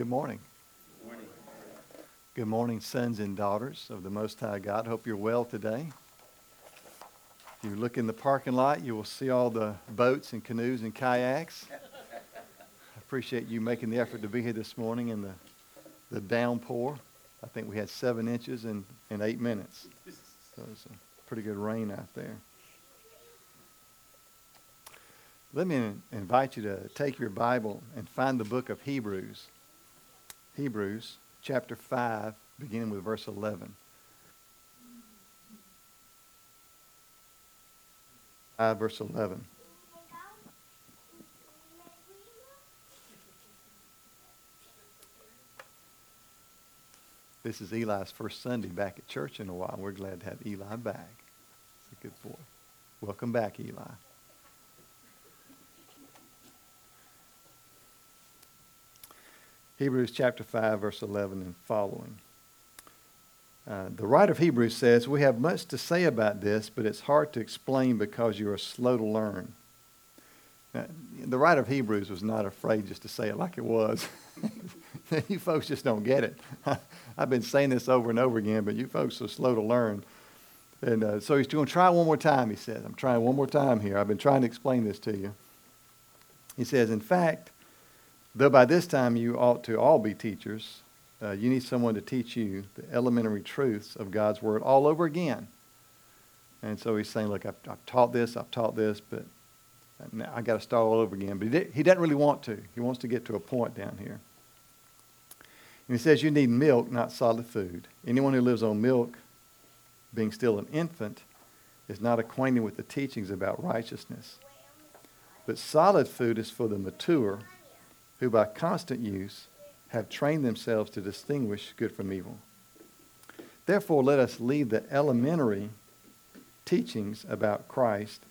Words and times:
Good 0.00 0.08
morning. 0.08 0.38
Good 2.34 2.46
morning, 2.46 2.80
sons 2.80 3.20
and 3.20 3.36
daughters 3.36 3.88
of 3.90 4.02
the 4.02 4.08
Most 4.08 4.40
High 4.40 4.58
God. 4.58 4.86
Hope 4.86 5.06
you're 5.06 5.14
well 5.14 5.44
today. 5.44 5.90
If 7.62 7.68
you 7.68 7.76
look 7.76 7.98
in 7.98 8.06
the 8.06 8.14
parking 8.14 8.54
lot, 8.54 8.82
you 8.82 8.96
will 8.96 9.04
see 9.04 9.28
all 9.28 9.50
the 9.50 9.74
boats 9.90 10.32
and 10.32 10.42
canoes 10.42 10.80
and 10.80 10.94
kayaks. 10.94 11.66
I 11.70 12.98
appreciate 12.98 13.46
you 13.46 13.60
making 13.60 13.90
the 13.90 13.98
effort 13.98 14.22
to 14.22 14.28
be 14.28 14.40
here 14.40 14.54
this 14.54 14.78
morning 14.78 15.08
in 15.08 15.20
the, 15.20 15.34
the 16.10 16.22
downpour. 16.22 16.98
I 17.44 17.48
think 17.48 17.68
we 17.68 17.76
had 17.76 17.90
seven 17.90 18.26
inches 18.26 18.64
in, 18.64 18.86
in 19.10 19.20
eight 19.20 19.38
minutes. 19.38 19.86
So 20.56 20.62
it's 20.72 20.86
a 20.86 21.26
pretty 21.26 21.42
good 21.42 21.58
rain 21.58 21.90
out 21.90 22.08
there. 22.14 22.38
Let 25.52 25.66
me 25.66 25.92
invite 26.10 26.56
you 26.56 26.62
to 26.62 26.88
take 26.94 27.18
your 27.18 27.28
Bible 27.28 27.82
and 27.94 28.08
find 28.08 28.40
the 28.40 28.44
book 28.44 28.70
of 28.70 28.80
Hebrews. 28.80 29.48
Hebrews 30.56 31.16
chapter 31.42 31.76
5, 31.76 32.34
beginning 32.58 32.90
with 32.90 33.02
verse 33.02 33.26
11. 33.28 33.74
5, 38.56 38.78
verse 38.78 39.00
11. 39.00 39.44
This 47.42 47.62
is 47.62 47.72
Eli's 47.72 48.10
first 48.10 48.42
Sunday 48.42 48.68
back 48.68 48.98
at 48.98 49.08
church 49.08 49.40
in 49.40 49.48
a 49.48 49.54
while. 49.54 49.76
We're 49.78 49.92
glad 49.92 50.20
to 50.20 50.26
have 50.26 50.44
Eli 50.44 50.76
back. 50.76 51.08
He's 51.88 51.98
a 51.98 52.02
good 52.02 52.22
boy. 52.22 52.38
Welcome 53.00 53.32
back, 53.32 53.58
Eli. 53.58 53.82
Hebrews 59.80 60.10
chapter 60.10 60.44
5, 60.44 60.82
verse 60.82 61.00
11 61.00 61.40
and 61.40 61.56
following. 61.64 62.18
Uh, 63.66 63.86
the 63.96 64.06
writer 64.06 64.30
of 64.30 64.36
Hebrews 64.36 64.76
says, 64.76 65.08
We 65.08 65.22
have 65.22 65.40
much 65.40 65.64
to 65.68 65.78
say 65.78 66.04
about 66.04 66.42
this, 66.42 66.68
but 66.68 66.84
it's 66.84 67.00
hard 67.00 67.32
to 67.32 67.40
explain 67.40 67.96
because 67.96 68.38
you 68.38 68.50
are 68.50 68.58
slow 68.58 68.98
to 68.98 69.04
learn. 69.04 69.54
Now, 70.74 70.84
the 71.18 71.38
writer 71.38 71.62
of 71.62 71.68
Hebrews 71.68 72.10
was 72.10 72.22
not 72.22 72.44
afraid 72.44 72.88
just 72.88 73.00
to 73.02 73.08
say 73.08 73.30
it 73.30 73.38
like 73.38 73.56
it 73.56 73.64
was. 73.64 74.06
you 75.28 75.38
folks 75.38 75.66
just 75.66 75.82
don't 75.82 76.04
get 76.04 76.24
it. 76.24 76.38
I've 77.16 77.30
been 77.30 77.40
saying 77.40 77.70
this 77.70 77.88
over 77.88 78.10
and 78.10 78.18
over 78.18 78.36
again, 78.36 78.64
but 78.64 78.74
you 78.74 78.86
folks 78.86 79.22
are 79.22 79.28
slow 79.28 79.54
to 79.54 79.62
learn. 79.62 80.04
And 80.82 81.02
uh, 81.02 81.20
so 81.20 81.38
he's 81.38 81.46
going 81.46 81.64
to 81.64 81.72
try 81.72 81.88
one 81.88 82.04
more 82.04 82.18
time, 82.18 82.50
he 82.50 82.56
says. 82.56 82.84
I'm 82.84 82.94
trying 82.96 83.22
one 83.22 83.34
more 83.34 83.46
time 83.46 83.80
here. 83.80 83.96
I've 83.96 84.08
been 84.08 84.18
trying 84.18 84.42
to 84.42 84.46
explain 84.46 84.84
this 84.84 84.98
to 84.98 85.16
you. 85.16 85.32
He 86.58 86.64
says, 86.64 86.90
In 86.90 87.00
fact, 87.00 87.50
Though 88.34 88.50
by 88.50 88.64
this 88.64 88.86
time 88.86 89.16
you 89.16 89.36
ought 89.36 89.64
to 89.64 89.78
all 89.78 89.98
be 89.98 90.14
teachers, 90.14 90.82
uh, 91.22 91.32
you 91.32 91.50
need 91.50 91.62
someone 91.62 91.94
to 91.94 92.00
teach 92.00 92.36
you 92.36 92.64
the 92.74 92.84
elementary 92.92 93.42
truths 93.42 93.96
of 93.96 94.10
God's 94.10 94.40
Word 94.40 94.62
all 94.62 94.86
over 94.86 95.04
again. 95.04 95.48
And 96.62 96.78
so 96.78 96.96
he's 96.96 97.08
saying, 97.08 97.28
Look, 97.28 97.44
I've, 97.44 97.56
I've 97.68 97.84
taught 97.86 98.12
this, 98.12 98.36
I've 98.36 98.50
taught 98.50 98.76
this, 98.76 99.00
but 99.00 99.24
I 100.32 100.40
got 100.42 100.54
to 100.54 100.60
start 100.60 100.82
all 100.82 100.94
over 100.94 101.14
again. 101.14 101.38
But 101.38 101.46
he, 101.46 101.50
did, 101.50 101.72
he 101.74 101.82
doesn't 101.82 102.00
really 102.00 102.14
want 102.14 102.42
to. 102.44 102.62
He 102.74 102.80
wants 102.80 103.00
to 103.00 103.08
get 103.08 103.24
to 103.26 103.34
a 103.34 103.40
point 103.40 103.74
down 103.74 103.98
here. 103.98 104.20
And 105.88 105.98
he 105.98 105.98
says, 105.98 106.22
You 106.22 106.30
need 106.30 106.48
milk, 106.48 106.90
not 106.90 107.12
solid 107.12 107.46
food. 107.46 107.88
Anyone 108.06 108.32
who 108.32 108.40
lives 108.40 108.62
on 108.62 108.80
milk, 108.80 109.18
being 110.14 110.32
still 110.32 110.58
an 110.58 110.68
infant, 110.72 111.22
is 111.88 112.00
not 112.00 112.18
acquainted 112.18 112.60
with 112.60 112.76
the 112.76 112.82
teachings 112.82 113.30
about 113.30 113.62
righteousness. 113.62 114.38
But 115.46 115.58
solid 115.58 116.06
food 116.06 116.38
is 116.38 116.50
for 116.50 116.68
the 116.68 116.78
mature 116.78 117.40
who 118.20 118.30
by 118.30 118.44
constant 118.44 119.00
use 119.00 119.48
have 119.88 120.08
trained 120.08 120.44
themselves 120.44 120.90
to 120.90 121.00
distinguish 121.00 121.74
good 121.76 121.90
from 121.90 122.12
evil. 122.12 122.38
Therefore, 123.66 124.02
let 124.02 124.18
us 124.18 124.40
leave 124.40 124.68
the 124.68 124.84
elementary 124.92 125.70
teachings 126.64 127.26
about 127.28 127.66
Christ 127.68 128.22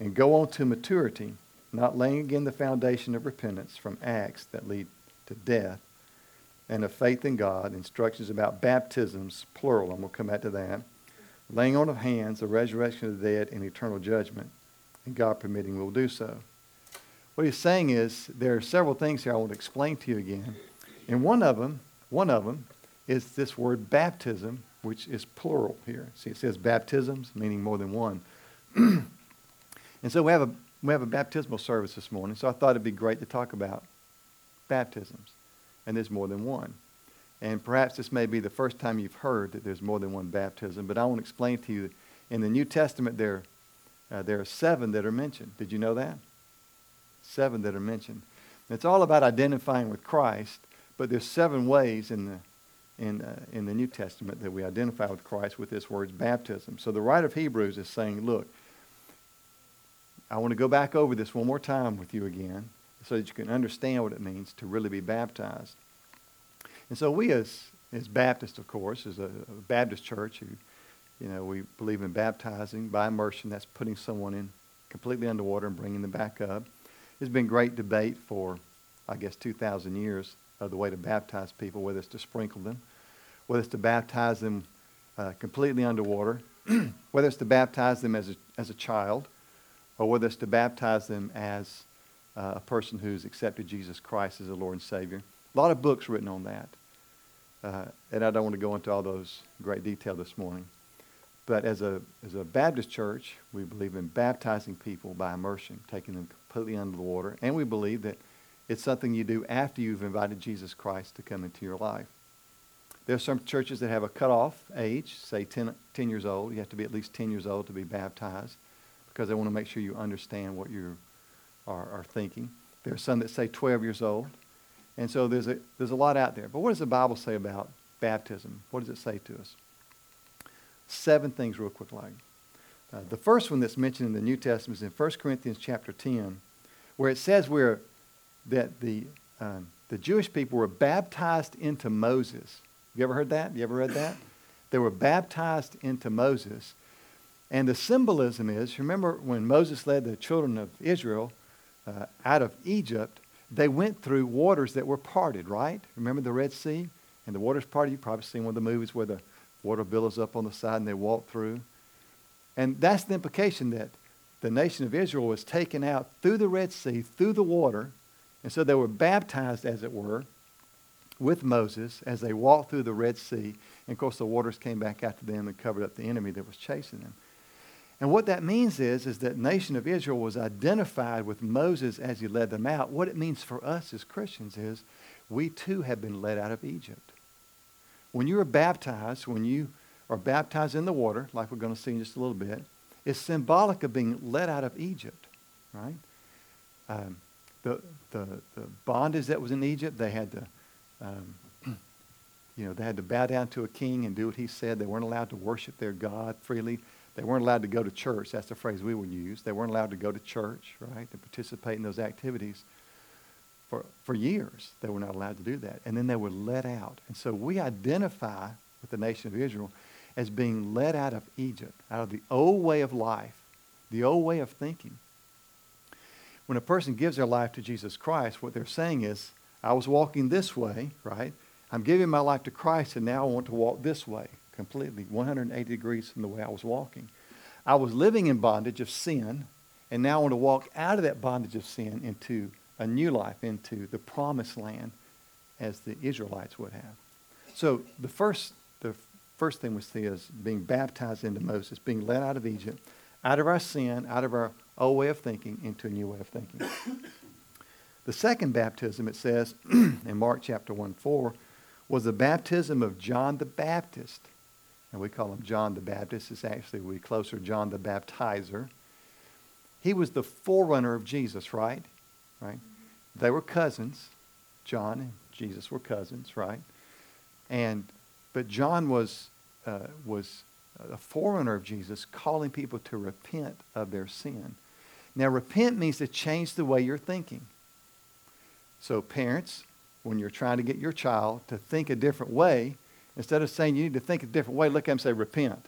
and 0.00 0.14
go 0.14 0.34
on 0.34 0.48
to 0.48 0.64
maturity, 0.64 1.34
not 1.72 1.96
laying 1.96 2.20
again 2.20 2.44
the 2.44 2.52
foundation 2.52 3.14
of 3.14 3.26
repentance 3.26 3.76
from 3.76 3.98
acts 4.02 4.46
that 4.46 4.68
lead 4.68 4.88
to 5.26 5.34
death 5.34 5.80
and 6.68 6.84
of 6.84 6.92
faith 6.92 7.24
in 7.24 7.36
God, 7.36 7.74
instructions 7.74 8.30
about 8.30 8.60
baptisms, 8.60 9.46
plural, 9.54 9.92
and 9.92 10.00
we'll 10.00 10.08
come 10.08 10.28
back 10.28 10.42
to 10.42 10.50
that, 10.50 10.82
laying 11.50 11.76
on 11.76 11.88
of 11.88 11.98
hands, 11.98 12.40
the 12.40 12.46
resurrection 12.46 13.08
of 13.08 13.20
the 13.20 13.28
dead, 13.28 13.50
and 13.52 13.62
eternal 13.62 13.98
judgment, 13.98 14.50
and 15.04 15.14
God 15.14 15.40
permitting 15.40 15.78
we'll 15.78 15.90
do 15.90 16.08
so. 16.08 16.38
What 17.34 17.44
he's 17.44 17.56
saying 17.56 17.90
is 17.90 18.28
there 18.28 18.54
are 18.54 18.60
several 18.60 18.94
things 18.94 19.24
here 19.24 19.32
I 19.32 19.36
want 19.36 19.50
to 19.50 19.54
explain 19.54 19.96
to 19.98 20.10
you 20.10 20.18
again. 20.18 20.54
And 21.08 21.22
one 21.22 21.42
of 21.42 21.58
them, 21.58 21.80
one 22.10 22.30
of 22.30 22.44
them 22.44 22.66
is 23.08 23.32
this 23.32 23.58
word 23.58 23.90
baptism, 23.90 24.62
which 24.82 25.08
is 25.08 25.24
plural 25.24 25.76
here. 25.84 26.12
See, 26.14 26.30
it 26.30 26.36
says 26.36 26.56
baptisms, 26.56 27.32
meaning 27.34 27.62
more 27.62 27.76
than 27.76 27.92
one. 27.92 28.20
and 28.76 29.06
so 30.08 30.22
we 30.22 30.32
have 30.32 30.42
a 30.42 30.50
we 30.82 30.92
have 30.92 31.02
a 31.02 31.06
baptismal 31.06 31.56
service 31.56 31.94
this 31.94 32.12
morning, 32.12 32.36
so 32.36 32.46
I 32.46 32.52
thought 32.52 32.72
it'd 32.72 32.84
be 32.84 32.90
great 32.90 33.18
to 33.20 33.24
talk 33.24 33.54
about 33.54 33.84
baptisms. 34.68 35.30
And 35.86 35.96
there's 35.96 36.10
more 36.10 36.28
than 36.28 36.44
one. 36.44 36.74
And 37.40 37.64
perhaps 37.64 37.96
this 37.96 38.12
may 38.12 38.26
be 38.26 38.38
the 38.38 38.50
first 38.50 38.78
time 38.78 38.98
you've 38.98 39.14
heard 39.14 39.52
that 39.52 39.64
there's 39.64 39.80
more 39.80 39.98
than 39.98 40.12
one 40.12 40.26
baptism, 40.26 40.86
but 40.86 40.98
I 40.98 41.06
want 41.06 41.18
to 41.18 41.22
explain 41.22 41.56
to 41.58 41.72
you 41.72 41.90
in 42.28 42.42
the 42.42 42.50
New 42.50 42.66
Testament 42.66 43.16
there, 43.16 43.44
uh, 44.10 44.22
there 44.22 44.38
are 44.38 44.44
seven 44.44 44.92
that 44.92 45.06
are 45.06 45.12
mentioned. 45.12 45.56
Did 45.56 45.72
you 45.72 45.78
know 45.78 45.94
that? 45.94 46.18
Seven 47.34 47.62
that 47.62 47.74
are 47.74 47.80
mentioned. 47.80 48.22
It's 48.70 48.84
all 48.84 49.02
about 49.02 49.22
identifying 49.22 49.90
with 49.90 50.02
Christ, 50.04 50.60
but 50.96 51.10
there's 51.10 51.26
seven 51.26 51.66
ways 51.66 52.10
in 52.10 52.26
the 52.26 52.38
in, 52.96 53.22
uh, 53.22 53.40
in 53.52 53.66
the 53.66 53.74
New 53.74 53.88
Testament 53.88 54.40
that 54.40 54.52
we 54.52 54.62
identify 54.62 55.06
with 55.06 55.24
Christ 55.24 55.58
with 55.58 55.68
this 55.68 55.90
word 55.90 56.16
baptism. 56.16 56.78
So 56.78 56.92
the 56.92 57.00
writer 57.00 57.26
of 57.26 57.34
Hebrews 57.34 57.76
is 57.76 57.88
saying, 57.88 58.24
look, 58.24 58.46
I 60.30 60.38
want 60.38 60.52
to 60.52 60.56
go 60.56 60.68
back 60.68 60.94
over 60.94 61.14
this 61.14 61.34
one 61.34 61.46
more 61.46 61.58
time 61.58 61.96
with 61.96 62.14
you 62.14 62.24
again 62.24 62.68
so 63.04 63.16
that 63.16 63.26
you 63.26 63.34
can 63.34 63.50
understand 63.50 64.02
what 64.04 64.12
it 64.12 64.20
means 64.20 64.52
to 64.54 64.66
really 64.66 64.88
be 64.88 65.00
baptized. 65.00 65.74
And 66.88 66.96
so 66.96 67.10
we 67.10 67.32
as, 67.32 67.64
as 67.92 68.08
Baptists, 68.08 68.58
of 68.58 68.66
course, 68.66 69.06
as 69.06 69.18
a, 69.18 69.24
a 69.24 69.62
Baptist 69.68 70.04
church 70.04 70.38
who, 70.38 70.46
you 71.20 71.28
know, 71.28 71.44
we 71.44 71.62
believe 71.78 72.02
in 72.02 72.12
baptizing 72.12 72.88
by 72.88 73.08
immersion. 73.08 73.50
That's 73.50 73.64
putting 73.64 73.96
someone 73.96 74.34
in 74.34 74.50
completely 74.88 75.26
underwater 75.26 75.66
and 75.66 75.76
bringing 75.76 76.02
them 76.02 76.10
back 76.10 76.40
up. 76.40 76.64
There's 77.18 77.28
been 77.28 77.46
great 77.46 77.76
debate 77.76 78.18
for, 78.26 78.58
I 79.08 79.16
guess, 79.16 79.36
2,000 79.36 79.96
years 79.96 80.36
of 80.60 80.70
the 80.70 80.76
way 80.76 80.90
to 80.90 80.96
baptize 80.96 81.52
people, 81.52 81.82
whether 81.82 81.98
it's 81.98 82.08
to 82.08 82.18
sprinkle 82.18 82.60
them, 82.60 82.80
whether 83.46 83.60
it's 83.60 83.70
to 83.70 83.78
baptize 83.78 84.40
them 84.40 84.64
uh, 85.16 85.32
completely 85.38 85.84
underwater, 85.84 86.40
whether 87.12 87.28
it's 87.28 87.36
to 87.36 87.44
baptize 87.44 88.00
them 88.00 88.16
as 88.16 88.30
a, 88.30 88.36
as 88.58 88.70
a 88.70 88.74
child, 88.74 89.28
or 89.98 90.08
whether 90.08 90.26
it's 90.26 90.36
to 90.36 90.46
baptize 90.46 91.06
them 91.06 91.30
as 91.34 91.84
uh, 92.36 92.54
a 92.56 92.60
person 92.60 92.98
who's 92.98 93.24
accepted 93.24 93.66
Jesus 93.66 94.00
Christ 94.00 94.40
as 94.40 94.48
a 94.48 94.54
Lord 94.54 94.72
and 94.72 94.82
Savior. 94.82 95.22
A 95.54 95.58
lot 95.60 95.70
of 95.70 95.80
books 95.80 96.08
written 96.08 96.28
on 96.28 96.42
that. 96.44 96.68
Uh, 97.62 97.84
and 98.10 98.24
I 98.24 98.30
don't 98.30 98.42
want 98.42 98.54
to 98.54 98.60
go 98.60 98.74
into 98.74 98.90
all 98.90 99.02
those 99.02 99.42
great 99.62 99.84
detail 99.84 100.14
this 100.14 100.36
morning. 100.36 100.66
But 101.46 101.64
as 101.64 101.82
a, 101.82 102.00
as 102.24 102.34
a 102.34 102.44
Baptist 102.44 102.88
church, 102.88 103.36
we 103.52 103.64
believe 103.64 103.96
in 103.96 104.06
baptizing 104.06 104.76
people 104.76 105.12
by 105.14 105.34
immersion, 105.34 105.80
taking 105.90 106.14
them 106.14 106.28
completely 106.48 106.78
under 106.78 106.96
the 106.96 107.02
water. 107.02 107.36
And 107.42 107.54
we 107.54 107.64
believe 107.64 108.02
that 108.02 108.18
it's 108.68 108.82
something 108.82 109.14
you 109.14 109.24
do 109.24 109.44
after 109.48 109.82
you've 109.82 110.02
invited 110.02 110.40
Jesus 110.40 110.72
Christ 110.72 111.16
to 111.16 111.22
come 111.22 111.44
into 111.44 111.64
your 111.64 111.76
life. 111.76 112.06
There 113.06 113.14
are 113.14 113.20
some 113.20 113.44
churches 113.44 113.80
that 113.80 113.88
have 113.88 114.02
a 114.02 114.08
cutoff 114.08 114.64
age, 114.74 115.16
say 115.16 115.44
10, 115.44 115.74
10 115.92 116.08
years 116.08 116.24
old. 116.24 116.52
You 116.52 116.58
have 116.58 116.70
to 116.70 116.76
be 116.76 116.84
at 116.84 116.92
least 116.92 117.12
10 117.12 117.30
years 117.30 117.46
old 117.46 117.66
to 117.66 117.74
be 117.74 117.84
baptized 117.84 118.56
because 119.08 119.28
they 119.28 119.34
want 119.34 119.46
to 119.46 119.52
make 119.52 119.66
sure 119.66 119.82
you 119.82 119.94
understand 119.94 120.56
what 120.56 120.70
you 120.70 120.96
are, 121.66 121.90
are 121.90 122.04
thinking. 122.04 122.50
There 122.82 122.94
are 122.94 122.98
some 122.98 123.18
that 123.18 123.28
say 123.28 123.48
12 123.48 123.82
years 123.82 124.00
old. 124.00 124.28
And 124.96 125.10
so 125.10 125.28
there's 125.28 125.48
a, 125.48 125.58
there's 125.76 125.90
a 125.90 125.96
lot 125.96 126.16
out 126.16 126.34
there. 126.34 126.48
But 126.48 126.60
what 126.60 126.70
does 126.70 126.78
the 126.78 126.86
Bible 126.86 127.16
say 127.16 127.34
about 127.34 127.70
baptism? 128.00 128.62
What 128.70 128.80
does 128.80 128.88
it 128.88 128.98
say 128.98 129.20
to 129.24 129.34
us? 129.38 129.56
Seven 130.86 131.30
things 131.30 131.58
real 131.58 131.70
quick 131.70 131.92
like. 131.92 132.14
Uh, 132.92 133.00
the 133.08 133.16
first 133.16 133.50
one 133.50 133.60
that's 133.60 133.76
mentioned 133.76 134.06
in 134.06 134.12
the 134.12 134.20
New 134.20 134.36
Testament 134.36 134.78
is 134.78 134.82
in 134.82 134.90
1 134.90 135.10
Corinthians 135.18 135.58
chapter 135.58 135.92
10, 135.92 136.40
where 136.96 137.10
it 137.10 137.18
says 137.18 137.48
where 137.48 137.80
that 138.46 138.80
the, 138.80 139.06
um, 139.40 139.68
the 139.88 139.98
Jewish 139.98 140.32
people 140.32 140.58
were 140.58 140.68
baptized 140.68 141.56
into 141.56 141.90
Moses. 141.90 142.60
You 142.94 143.02
ever 143.04 143.14
heard 143.14 143.30
that? 143.30 143.56
You 143.56 143.64
ever 143.64 143.74
read 143.74 143.90
that? 143.90 144.16
They 144.70 144.78
were 144.78 144.90
baptized 144.90 145.76
into 145.82 146.10
Moses. 146.10 146.74
And 147.50 147.68
the 147.68 147.74
symbolism 147.74 148.48
is, 148.48 148.78
remember 148.78 149.18
when 149.22 149.46
Moses 149.46 149.86
led 149.86 150.04
the 150.04 150.16
children 150.16 150.58
of 150.58 150.70
Israel 150.80 151.32
uh, 151.86 152.06
out 152.24 152.42
of 152.42 152.54
Egypt, 152.64 153.20
they 153.50 153.68
went 153.68 154.02
through 154.02 154.26
waters 154.26 154.74
that 154.74 154.86
were 154.86 154.96
parted, 154.96 155.48
right? 155.48 155.80
Remember 155.96 156.22
the 156.22 156.32
Red 156.32 156.52
Sea? 156.52 156.88
And 157.26 157.34
the 157.34 157.40
waters 157.40 157.64
parted. 157.64 157.92
You've 157.92 158.00
probably 158.00 158.24
seen 158.24 158.44
one 158.44 158.50
of 158.50 158.54
the 158.54 158.60
movies 158.60 158.94
where 158.94 159.06
the 159.06 159.20
water 159.64 159.82
billows 159.82 160.18
up 160.18 160.36
on 160.36 160.44
the 160.44 160.52
side 160.52 160.76
and 160.76 160.86
they 160.86 160.94
walk 160.94 161.28
through. 161.28 161.60
And 162.56 162.80
that's 162.80 163.04
the 163.04 163.14
implication 163.14 163.70
that 163.70 163.90
the 164.40 164.50
nation 164.50 164.86
of 164.86 164.94
Israel 164.94 165.26
was 165.26 165.42
taken 165.42 165.82
out 165.82 166.10
through 166.22 166.38
the 166.38 166.48
Red 166.48 166.70
Sea, 166.70 167.02
through 167.02 167.32
the 167.32 167.42
water, 167.42 167.92
and 168.44 168.52
so 168.52 168.62
they 168.62 168.74
were 168.74 168.86
baptized, 168.86 169.64
as 169.64 169.82
it 169.82 169.90
were, 169.90 170.24
with 171.18 171.42
Moses 171.42 172.02
as 172.04 172.20
they 172.20 172.34
walked 172.34 172.68
through 172.68 172.82
the 172.82 172.92
Red 172.92 173.16
Sea. 173.16 173.54
And 173.86 173.94
of 173.94 173.98
course, 173.98 174.18
the 174.18 174.26
waters 174.26 174.58
came 174.58 174.78
back 174.78 175.02
after 175.02 175.24
them 175.24 175.48
and 175.48 175.56
covered 175.56 175.82
up 175.82 175.94
the 175.94 176.04
enemy 176.04 176.30
that 176.32 176.46
was 176.46 176.58
chasing 176.58 176.98
them. 176.98 177.14
And 178.00 178.10
what 178.10 178.26
that 178.26 178.42
means 178.42 178.80
is, 178.80 179.06
is 179.06 179.20
that 179.20 179.38
nation 179.38 179.76
of 179.76 179.86
Israel 179.86 180.18
was 180.18 180.36
identified 180.36 181.24
with 181.24 181.40
Moses 181.40 181.98
as 181.98 182.20
he 182.20 182.28
led 182.28 182.50
them 182.50 182.66
out. 182.66 182.90
What 182.90 183.08
it 183.08 183.16
means 183.16 183.42
for 183.42 183.64
us 183.64 183.94
as 183.94 184.04
Christians 184.04 184.58
is 184.58 184.84
we 185.30 185.48
too 185.48 185.82
have 185.82 186.02
been 186.02 186.20
led 186.20 186.36
out 186.36 186.50
of 186.50 186.64
Egypt. 186.64 187.13
When 188.14 188.28
you 188.28 188.38
are 188.38 188.44
baptized, 188.44 189.26
when 189.26 189.44
you 189.44 189.70
are 190.08 190.16
baptized 190.16 190.76
in 190.76 190.84
the 190.84 190.92
water, 190.92 191.28
like 191.32 191.50
we're 191.50 191.58
going 191.58 191.74
to 191.74 191.80
see 191.80 191.90
in 191.90 191.98
just 191.98 192.14
a 192.14 192.20
little 192.20 192.32
bit, 192.32 192.64
it's 193.04 193.18
symbolic 193.18 193.82
of 193.82 193.92
being 193.92 194.20
led 194.22 194.48
out 194.48 194.62
of 194.62 194.78
Egypt, 194.78 195.26
right? 195.72 195.96
Um, 196.88 197.16
the, 197.64 197.82
the, 198.12 198.40
the 198.54 198.68
bondage 198.84 199.26
that 199.26 199.40
was 199.40 199.50
in 199.50 199.64
Egypt, 199.64 199.98
they 199.98 200.12
had 200.12 200.30
to, 200.30 200.46
um, 201.00 201.34
you 202.56 202.64
know, 202.64 202.72
they 202.72 202.84
had 202.84 202.96
to 202.98 203.02
bow 203.02 203.26
down 203.26 203.48
to 203.48 203.64
a 203.64 203.68
king 203.68 204.06
and 204.06 204.14
do 204.14 204.26
what 204.26 204.36
he 204.36 204.46
said. 204.46 204.78
They 204.78 204.86
weren't 204.86 205.02
allowed 205.02 205.30
to 205.30 205.36
worship 205.36 205.76
their 205.78 205.92
God 205.92 206.36
freely. 206.40 206.78
They 207.16 207.24
weren't 207.24 207.42
allowed 207.42 207.62
to 207.62 207.68
go 207.68 207.82
to 207.82 207.90
church. 207.90 208.30
That's 208.30 208.46
the 208.46 208.54
phrase 208.54 208.80
we 208.80 208.94
would 208.94 209.10
use. 209.10 209.42
They 209.42 209.50
weren't 209.50 209.72
allowed 209.72 209.90
to 209.90 209.96
go 209.96 210.12
to 210.12 210.20
church, 210.20 210.76
right, 210.78 211.10
to 211.10 211.18
participate 211.18 211.78
in 211.78 211.82
those 211.82 211.98
activities. 211.98 212.64
For, 213.74 213.84
for 214.04 214.14
years, 214.14 214.70
they 214.82 214.88
were 214.88 215.00
not 215.00 215.16
allowed 215.16 215.38
to 215.38 215.42
do 215.42 215.56
that. 215.56 215.80
And 215.84 215.96
then 215.96 216.06
they 216.06 216.14
were 216.14 216.30
let 216.30 216.64
out. 216.64 217.00
And 217.08 217.16
so 217.16 217.32
we 217.32 217.58
identify 217.58 218.50
with 218.80 218.90
the 218.90 218.96
nation 218.96 219.34
of 219.34 219.40
Israel 219.40 219.72
as 220.16 220.30
being 220.30 220.74
led 220.74 220.94
out 220.94 221.12
of 221.12 221.24
Egypt, 221.36 221.72
out 221.90 222.02
of 222.02 222.10
the 222.10 222.22
old 222.30 222.62
way 222.62 222.82
of 222.82 222.92
life, 222.92 223.34
the 223.90 224.04
old 224.04 224.24
way 224.24 224.38
of 224.38 224.50
thinking. 224.50 224.98
When 226.46 226.56
a 226.56 226.60
person 226.60 226.94
gives 226.94 227.16
their 227.16 227.26
life 227.26 227.50
to 227.52 227.62
Jesus 227.62 227.96
Christ, 227.96 228.44
what 228.44 228.54
they're 228.54 228.64
saying 228.64 229.02
is, 229.02 229.32
I 229.60 229.72
was 229.72 229.88
walking 229.88 230.28
this 230.28 230.56
way, 230.56 230.90
right? 231.02 231.32
I'm 231.72 231.82
giving 231.82 232.08
my 232.08 232.20
life 232.20 232.44
to 232.44 232.52
Christ, 232.52 232.94
and 232.94 233.04
now 233.04 233.24
I 233.24 233.28
want 233.28 233.46
to 233.46 233.54
walk 233.54 233.82
this 233.82 234.06
way, 234.06 234.28
completely, 234.52 235.06
180 235.10 235.64
degrees 235.68 236.10
from 236.10 236.22
the 236.22 236.28
way 236.28 236.42
I 236.44 236.48
was 236.48 236.62
walking. 236.62 237.08
I 237.66 237.74
was 237.74 237.92
living 237.92 238.28
in 238.28 238.38
bondage 238.38 238.80
of 238.80 238.88
sin, 238.88 239.48
and 239.90 240.00
now 240.00 240.18
I 240.18 240.22
want 240.22 240.32
to 240.32 240.36
walk 240.36 240.68
out 240.76 240.98
of 240.98 241.02
that 241.02 241.20
bondage 241.20 241.56
of 241.56 241.64
sin 241.64 242.02
into 242.04 242.52
a 242.78 242.86
new 242.86 243.10
life, 243.10 243.42
into 243.42 243.86
the 243.86 243.98
promised 243.98 244.56
land 244.56 244.92
as 245.60 245.80
the 245.80 245.96
Israelites 246.02 246.58
would 246.58 246.72
have. 246.72 246.96
So 247.54 247.82
the 247.98 248.08
first, 248.08 248.54
the 248.80 248.94
first 249.36 249.60
thing 249.60 249.74
we 249.74 249.82
see 249.82 250.04
is 250.04 250.28
being 250.42 250.62
baptized 250.62 251.24
into 251.24 251.40
Moses, 251.40 251.78
being 251.78 252.06
led 252.06 252.22
out 252.22 252.36
of 252.36 252.46
Egypt, 252.46 252.80
out 253.24 253.38
of 253.38 253.46
our 253.46 253.60
sin, 253.60 254.06
out 254.08 254.24
of 254.24 254.34
our 254.34 254.52
old 254.76 254.96
way 254.96 255.08
of 255.08 255.18
thinking, 255.18 255.58
into 255.62 255.86
a 255.86 255.90
new 255.90 256.08
way 256.08 256.20
of 256.20 256.28
thinking. 256.28 256.60
the 258.04 258.12
second 258.12 258.52
baptism, 258.52 259.08
it 259.08 259.16
says 259.16 259.54
in 259.72 260.16
Mark 260.16 260.42
chapter 260.42 260.74
1 260.74 260.94
4, 260.94 261.34
was 261.88 262.04
the 262.04 262.12
baptism 262.12 262.82
of 262.82 262.98
John 262.98 263.38
the 263.38 263.44
Baptist. 263.44 264.22
And 264.92 265.00
we 265.00 265.08
call 265.08 265.32
him 265.32 265.42
John 265.42 265.74
the 265.74 265.80
Baptist. 265.80 266.30
It's 266.30 266.44
actually, 266.44 266.80
we 266.80 266.98
closer 266.98 267.38
John 267.38 267.70
the 267.70 267.78
Baptizer. 267.78 268.68
He 269.80 269.92
was 269.92 270.10
the 270.10 270.22
forerunner 270.22 270.94
of 270.94 271.04
Jesus, 271.04 271.52
right? 271.52 271.84
Right? 272.44 272.60
They 273.16 273.30
were 273.30 273.40
cousins. 273.40 274.08
John 274.64 275.00
and 275.00 275.12
Jesus 275.32 275.70
were 275.70 275.78
cousins, 275.78 276.36
right? 276.36 276.60
And 277.50 277.84
but 278.34 278.48
John 278.48 278.90
was, 278.90 279.28
uh, 279.64 279.86
was 280.04 280.42
a 280.92 280.98
forerunner 280.98 281.54
of 281.54 281.62
Jesus, 281.62 282.04
calling 282.04 282.50
people 282.50 282.78
to 282.80 282.98
repent 282.98 283.60
of 283.74 283.90
their 283.90 284.06
sin. 284.06 284.56
Now, 285.16 285.28
repent 285.28 285.78
means 285.78 285.98
to 285.98 286.08
change 286.08 286.54
the 286.54 286.64
way 286.64 286.82
you're 286.82 286.98
thinking. 286.98 287.42
So, 288.80 289.00
parents, 289.00 289.62
when 290.02 290.18
you're 290.18 290.30
trying 290.30 290.56
to 290.56 290.62
get 290.64 290.76
your 290.76 290.92
child 290.92 291.42
to 291.46 291.56
think 291.56 291.88
a 291.88 291.96
different 291.96 292.32
way, 292.32 292.74
instead 293.16 293.40
of 293.40 293.48
saying 293.48 293.76
you 293.76 293.84
need 293.84 293.94
to 293.94 294.00
think 294.00 294.24
a 294.24 294.26
different 294.26 294.58
way, 294.58 294.68
look 294.68 294.82
at 294.82 294.86
them 294.86 294.92
and 294.94 295.00
say, 295.00 295.12
repent. 295.12 295.64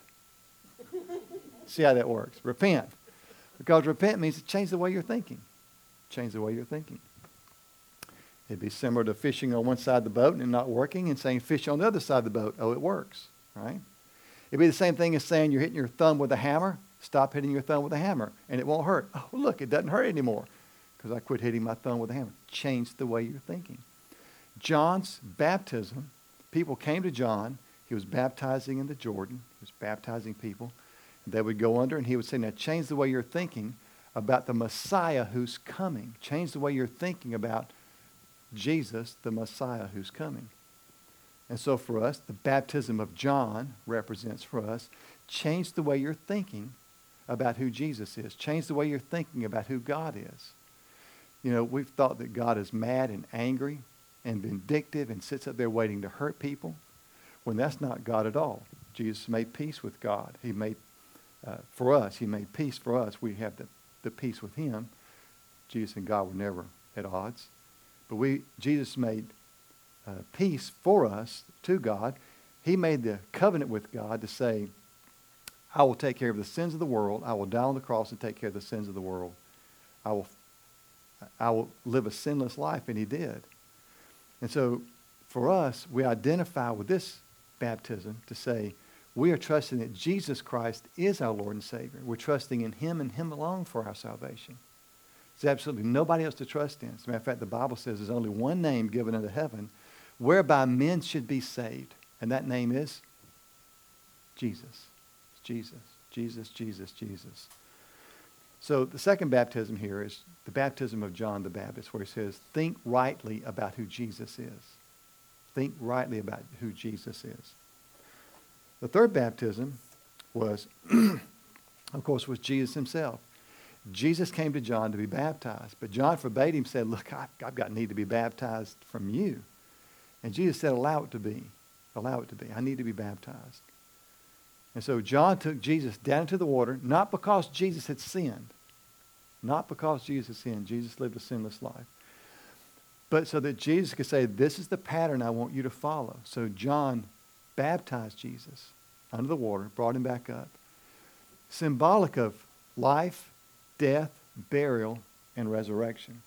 See 1.67 1.85
how 1.85 1.95
that 1.95 2.09
works? 2.09 2.41
Repent. 2.43 2.91
Because 3.59 3.87
repent 3.87 4.21
means 4.21 4.37
to 4.37 4.45
change 4.45 4.71
the 4.71 4.79
way 4.79 4.91
you're 4.91 5.03
thinking. 5.03 5.41
Change 6.11 6.33
the 6.33 6.41
way 6.41 6.53
you're 6.53 6.65
thinking. 6.65 7.01
It'd 8.49 8.61
be 8.61 8.71
similar 8.71 9.05
to 9.05 9.15
fishing 9.15 9.53
on 9.55 9.67
one 9.67 9.77
side 9.77 9.99
of 9.99 10.05
the 10.05 10.11
boat 10.11 10.37
and 10.37 10.53
not 10.53 10.69
working 10.69 11.09
and 11.09 11.19
saying 11.19 11.41
fish 11.41 11.67
on 11.67 11.81
the 11.81 11.87
other 11.87 12.01
side 12.01 12.19
of 12.19 12.25
the 12.25 12.31
boat. 12.31 12.55
Oh, 12.59 12.73
it 12.73 12.81
works, 12.81 13.27
right? 13.55 13.81
It'd 14.51 14.61
be 14.61 14.69
the 14.69 14.73
same 14.73 14.95
thing 14.95 15.17
as 15.17 15.25
saying 15.25 15.51
you're 15.51 15.61
hitting 15.61 15.77
your 15.77 15.89
thumb 15.89 16.19
with 16.19 16.31
a 16.31 16.37
hammer. 16.37 16.79
Stop 17.01 17.35
hitting 17.35 17.51
your 17.51 17.63
thumb 17.63 17.83
with 17.83 17.93
a 17.93 17.99
hammer 17.99 18.33
and 18.49 18.61
it 18.61 18.67
won't 18.67 18.87
hurt. 18.87 19.09
Oh, 19.15 19.29
look, 19.33 19.61
it 19.61 19.69
doesn't 19.69 19.89
hurt 19.89 20.07
anymore 20.07 20.45
because 20.97 21.11
I 21.11 21.19
quit 21.19 21.41
hitting 21.41 21.63
my 21.63 21.75
thumb 21.75 21.99
with 21.99 22.11
a 22.11 22.15
hammer. 22.15 22.33
Change 22.49 22.97
the 22.97 23.07
way 23.07 23.23
you're 23.23 23.41
thinking. 23.41 23.79
John's 24.59 25.21
baptism, 25.23 26.11
people 26.51 26.77
came 26.77 27.03
to 27.03 27.11
John. 27.11 27.59
He 27.87 27.95
was 27.95 28.05
baptizing 28.05 28.79
in 28.79 28.87
the 28.87 28.95
Jordan. 28.95 29.43
He 29.61 29.65
was 29.65 29.73
baptizing 29.73 30.35
people. 30.35 30.73
They 31.27 31.43
would 31.43 31.59
go 31.59 31.81
under 31.81 31.99
and 31.99 32.07
he 32.07 32.17
would 32.17 32.25
say, 32.25 32.39
now 32.39 32.51
change 32.51 32.87
the 32.87 32.97
way 32.97 33.09
you're 33.09 33.23
thinking 33.23 33.75
about 34.17 34.47
the 34.47 34.55
Messiah 34.55 35.27
who's 35.27 35.59
coming. 35.59 36.17
Change 36.23 36.53
the 36.53 36.59
way 36.59 36.73
you're 36.73 36.87
thinking 36.87 37.35
about 37.35 37.71
Jesus, 38.55 39.19
the 39.23 39.31
Messiah 39.31 39.89
who's 39.95 40.11
coming. 40.11 40.49
And 41.51 41.61
so 41.61 41.77
for 41.77 42.03
us, 42.03 42.19
the 42.19 42.33
baptism 42.33 42.99
of 42.99 43.15
John 43.15 43.75
represents 43.87 44.43
for 44.43 44.69
us 44.69 44.89
change 45.29 45.73
the 45.73 45.83
way 45.83 45.97
you're 45.99 46.15
thinking 46.15 46.73
about 47.29 47.59
who 47.59 47.69
Jesus 47.69 48.17
is. 48.17 48.35
Change 48.35 48.69
the 48.69 48.75
way 48.75 48.89
you're 48.89 48.99
thinking 48.99 49.45
about 49.45 49.67
who 49.67 49.79
God 49.79 50.17
is. 50.17 50.53
You 51.43 51.53
know, 51.53 51.63
we've 51.63 51.89
thought 51.89 52.19
that 52.19 52.33
God 52.33 52.57
is 52.57 52.73
mad 52.73 53.11
and 53.11 53.27
angry 53.33 53.83
and 54.25 54.41
vindictive 54.41 55.11
and 55.11 55.23
sits 55.23 55.47
up 55.47 55.57
there 55.57 55.71
waiting 55.71 56.01
to 56.03 56.09
hurt 56.09 56.39
people 56.39 56.77
when 57.45 57.57
that's 57.57 57.81
not 57.81 58.03
God 58.03 58.27
at 58.27 58.35
all. 58.35 58.65
Jesus 58.95 59.29
made 59.29 59.53
peace 59.53 59.83
with 59.83 60.01
God. 60.01 60.39
He 60.43 60.53
made, 60.53 60.77
uh, 61.47 61.59
for 61.71 61.93
us, 61.93 62.17
he 62.17 62.27
made 62.27 62.53
peace 62.53 62.79
for 62.79 62.97
us. 62.97 63.21
We 63.21 63.35
have 63.35 63.57
the, 63.57 63.67
the 64.07 64.11
peace 64.11 64.41
with 64.41 64.55
him. 64.55 64.89
Jesus 65.69 65.97
and 65.97 66.07
God 66.07 66.29
were 66.29 66.35
never 66.35 66.65
at 66.97 67.05
odds. 67.05 67.49
But 68.09 68.17
we, 68.17 68.43
Jesus 68.59 68.97
made 68.97 69.27
uh, 70.07 70.23
peace 70.33 70.71
for 70.83 71.05
us 71.05 71.43
to 71.65 71.79
God. 71.79 72.15
He 72.63 72.77
made 72.77 73.03
the 73.03 73.19
covenant 73.33 73.71
with 73.71 73.93
God 73.93 74.21
to 74.21 74.29
say, 74.29 74.69
I 75.75 75.83
will 75.83 75.95
take 75.95 76.17
care 76.17 76.31
of 76.31 76.37
the 76.37 76.45
sins 76.45 76.73
of 76.73 76.81
the 76.81 76.87
world. 76.87 77.23
I 77.27 77.35
will 77.35 77.47
die 77.47 77.63
on 77.63 77.75
the 77.75 77.81
cross 77.81 78.11
and 78.11 78.21
take 78.21 78.37
care 78.41 78.49
of 78.49 78.55
the 78.55 78.61
sins 78.61 78.89
of 78.89 78.95
the 78.95 79.01
world. 79.01 79.35
I 80.05 80.13
will, 80.13 80.27
I 81.39 81.51
will 81.51 81.69
live 81.85 82.07
a 82.07 82.11
sinless 82.11 82.57
life, 82.57 82.83
and 82.89 82.97
he 82.97 83.05
did. 83.05 83.43
And 84.41 84.51
so 84.51 84.83
for 85.29 85.51
us, 85.51 85.87
we 85.91 86.05
identify 86.05 86.71
with 86.71 86.87
this 86.87 87.19
baptism 87.59 88.19
to 88.27 88.35
say, 88.35 88.75
we 89.17 89.33
are 89.33 89.39
trusting 89.39 89.79
that 89.79 89.95
Jesus 89.95 90.43
Christ 90.43 90.85
is 90.97 91.23
our 91.23 91.33
Lord 91.33 91.55
and 91.55 91.65
Savior. 91.65 92.01
We're 92.05 92.17
trusting 92.17 92.61
in 92.61 92.73
him 92.73 93.01
and 93.01 93.11
him 93.11 93.33
alone 93.33 93.65
for 93.65 93.87
our 93.87 93.95
salvation. 93.95 94.59
There's 95.41 95.51
absolutely 95.51 95.85
nobody 95.85 96.25
else 96.25 96.35
to 96.37 96.45
trust 96.45 96.83
in. 96.83 96.93
As 96.95 97.07
a 97.07 97.09
matter 97.09 97.19
of 97.19 97.25
fact, 97.25 97.41
the 97.41 97.47
Bible 97.47 97.77
says 97.77 97.99
there's 97.99 98.11
only 98.11 98.29
one 98.29 98.61
name 98.61 98.89
given 98.89 99.15
unto 99.15 99.29
heaven 99.29 99.71
whereby 100.19 100.67
men 100.67 101.01
should 101.01 101.27
be 101.27 101.41
saved. 101.41 101.95
And 102.21 102.31
that 102.31 102.47
name 102.47 102.71
is 102.73 103.01
Jesus. 104.37 104.85
It's 105.33 105.43
Jesus. 105.43 105.73
Jesus, 106.11 106.51
Jesus, 106.51 106.93
Jesus. 106.93 107.49
So 108.61 108.85
the 108.85 108.99
second 108.99 109.31
baptism 109.31 109.77
here 109.77 110.03
is 110.03 110.21
the 110.45 110.51
baptism 110.51 111.03
of 111.03 111.15
John 111.15 111.43
the 111.43 111.51
Baptist, 111.51 111.95
where 111.95 112.03
he 112.03 112.11
says, 112.11 112.39
think 112.53 112.77
rightly 112.85 113.43
about 113.47 113.75
who 113.75 113.87
Jesus 113.87 114.39
is. 114.39 114.77
Think 115.55 115.75
rightly 115.81 116.19
about 116.19 116.43
who 116.61 116.71
Jesus 116.73 117.25
is. 117.25 117.55
The 118.87 118.93
third 119.01 119.13
baptism 119.13 119.81
was, 120.33 120.69
of 120.93 122.05
course, 122.05 122.29
was 122.29 122.39
Jesus 122.39 122.75
himself. 122.75 123.19
Jesus 123.91 124.31
came 124.31 124.53
to 124.53 124.61
John 124.61 124.93
to 124.93 124.97
be 124.97 125.07
baptized, 125.07 125.75
but 125.81 125.91
John 125.91 126.17
forbade 126.17 126.55
him, 126.55 126.65
said, 126.65 126.87
Look, 126.87 127.13
I've, 127.13 127.29
I've 127.45 127.57
got 127.57 127.73
need 127.73 127.89
to 127.89 127.97
be 127.97 128.05
baptized 128.05 128.77
from 128.87 129.11
you. 129.11 129.43
And 130.23 130.33
Jesus 130.33 130.61
said, 130.61 130.71
Allow 130.71 131.03
it 131.03 131.11
to 131.11 131.19
be. 131.19 131.51
Allow 131.97 132.21
it 132.21 132.29
to 132.29 132.37
be. 132.37 132.47
I 132.55 132.61
need 132.61 132.79
to 132.79 132.85
be 132.85 132.93
baptized. 132.93 133.63
And 134.77 134.85
so 134.85 135.01
John 135.01 135.39
took 135.39 135.61
Jesus 135.61 135.97
down 135.97 136.21
into 136.21 136.39
the 136.39 136.47
water, 136.47 136.79
not 136.81 137.11
because 137.11 137.49
Jesus 137.49 137.89
had 137.89 137.99
sinned, 137.99 138.51
not 139.43 139.67
because 139.67 140.05
Jesus 140.05 140.39
sinned. 140.39 140.67
Jesus 140.67 141.01
lived 141.01 141.17
a 141.17 141.21
sinless 141.21 141.61
life. 141.61 141.87
But 143.11 143.27
so 143.27 143.41
that 143.41 143.57
Jesus 143.57 143.95
could 143.95 144.07
say, 144.07 144.27
This 144.27 144.61
is 144.61 144.69
the 144.69 144.79
pattern 144.79 145.23
I 145.23 145.31
want 145.31 145.55
you 145.55 145.65
to 145.65 145.71
follow. 145.71 146.21
So 146.23 146.47
John 146.47 147.09
baptized 147.57 148.19
Jesus 148.19 148.71
under 149.17 149.29
the 149.29 149.37
water, 149.37 149.71
brought 149.75 149.97
him 149.97 150.03
back 150.03 150.29
up. 150.29 150.49
Symbolic 151.49 152.17
of 152.17 152.35
life, 152.77 153.31
death, 153.79 154.11
burial, 154.51 154.99
and 155.37 155.51
resurrection. 155.51 156.23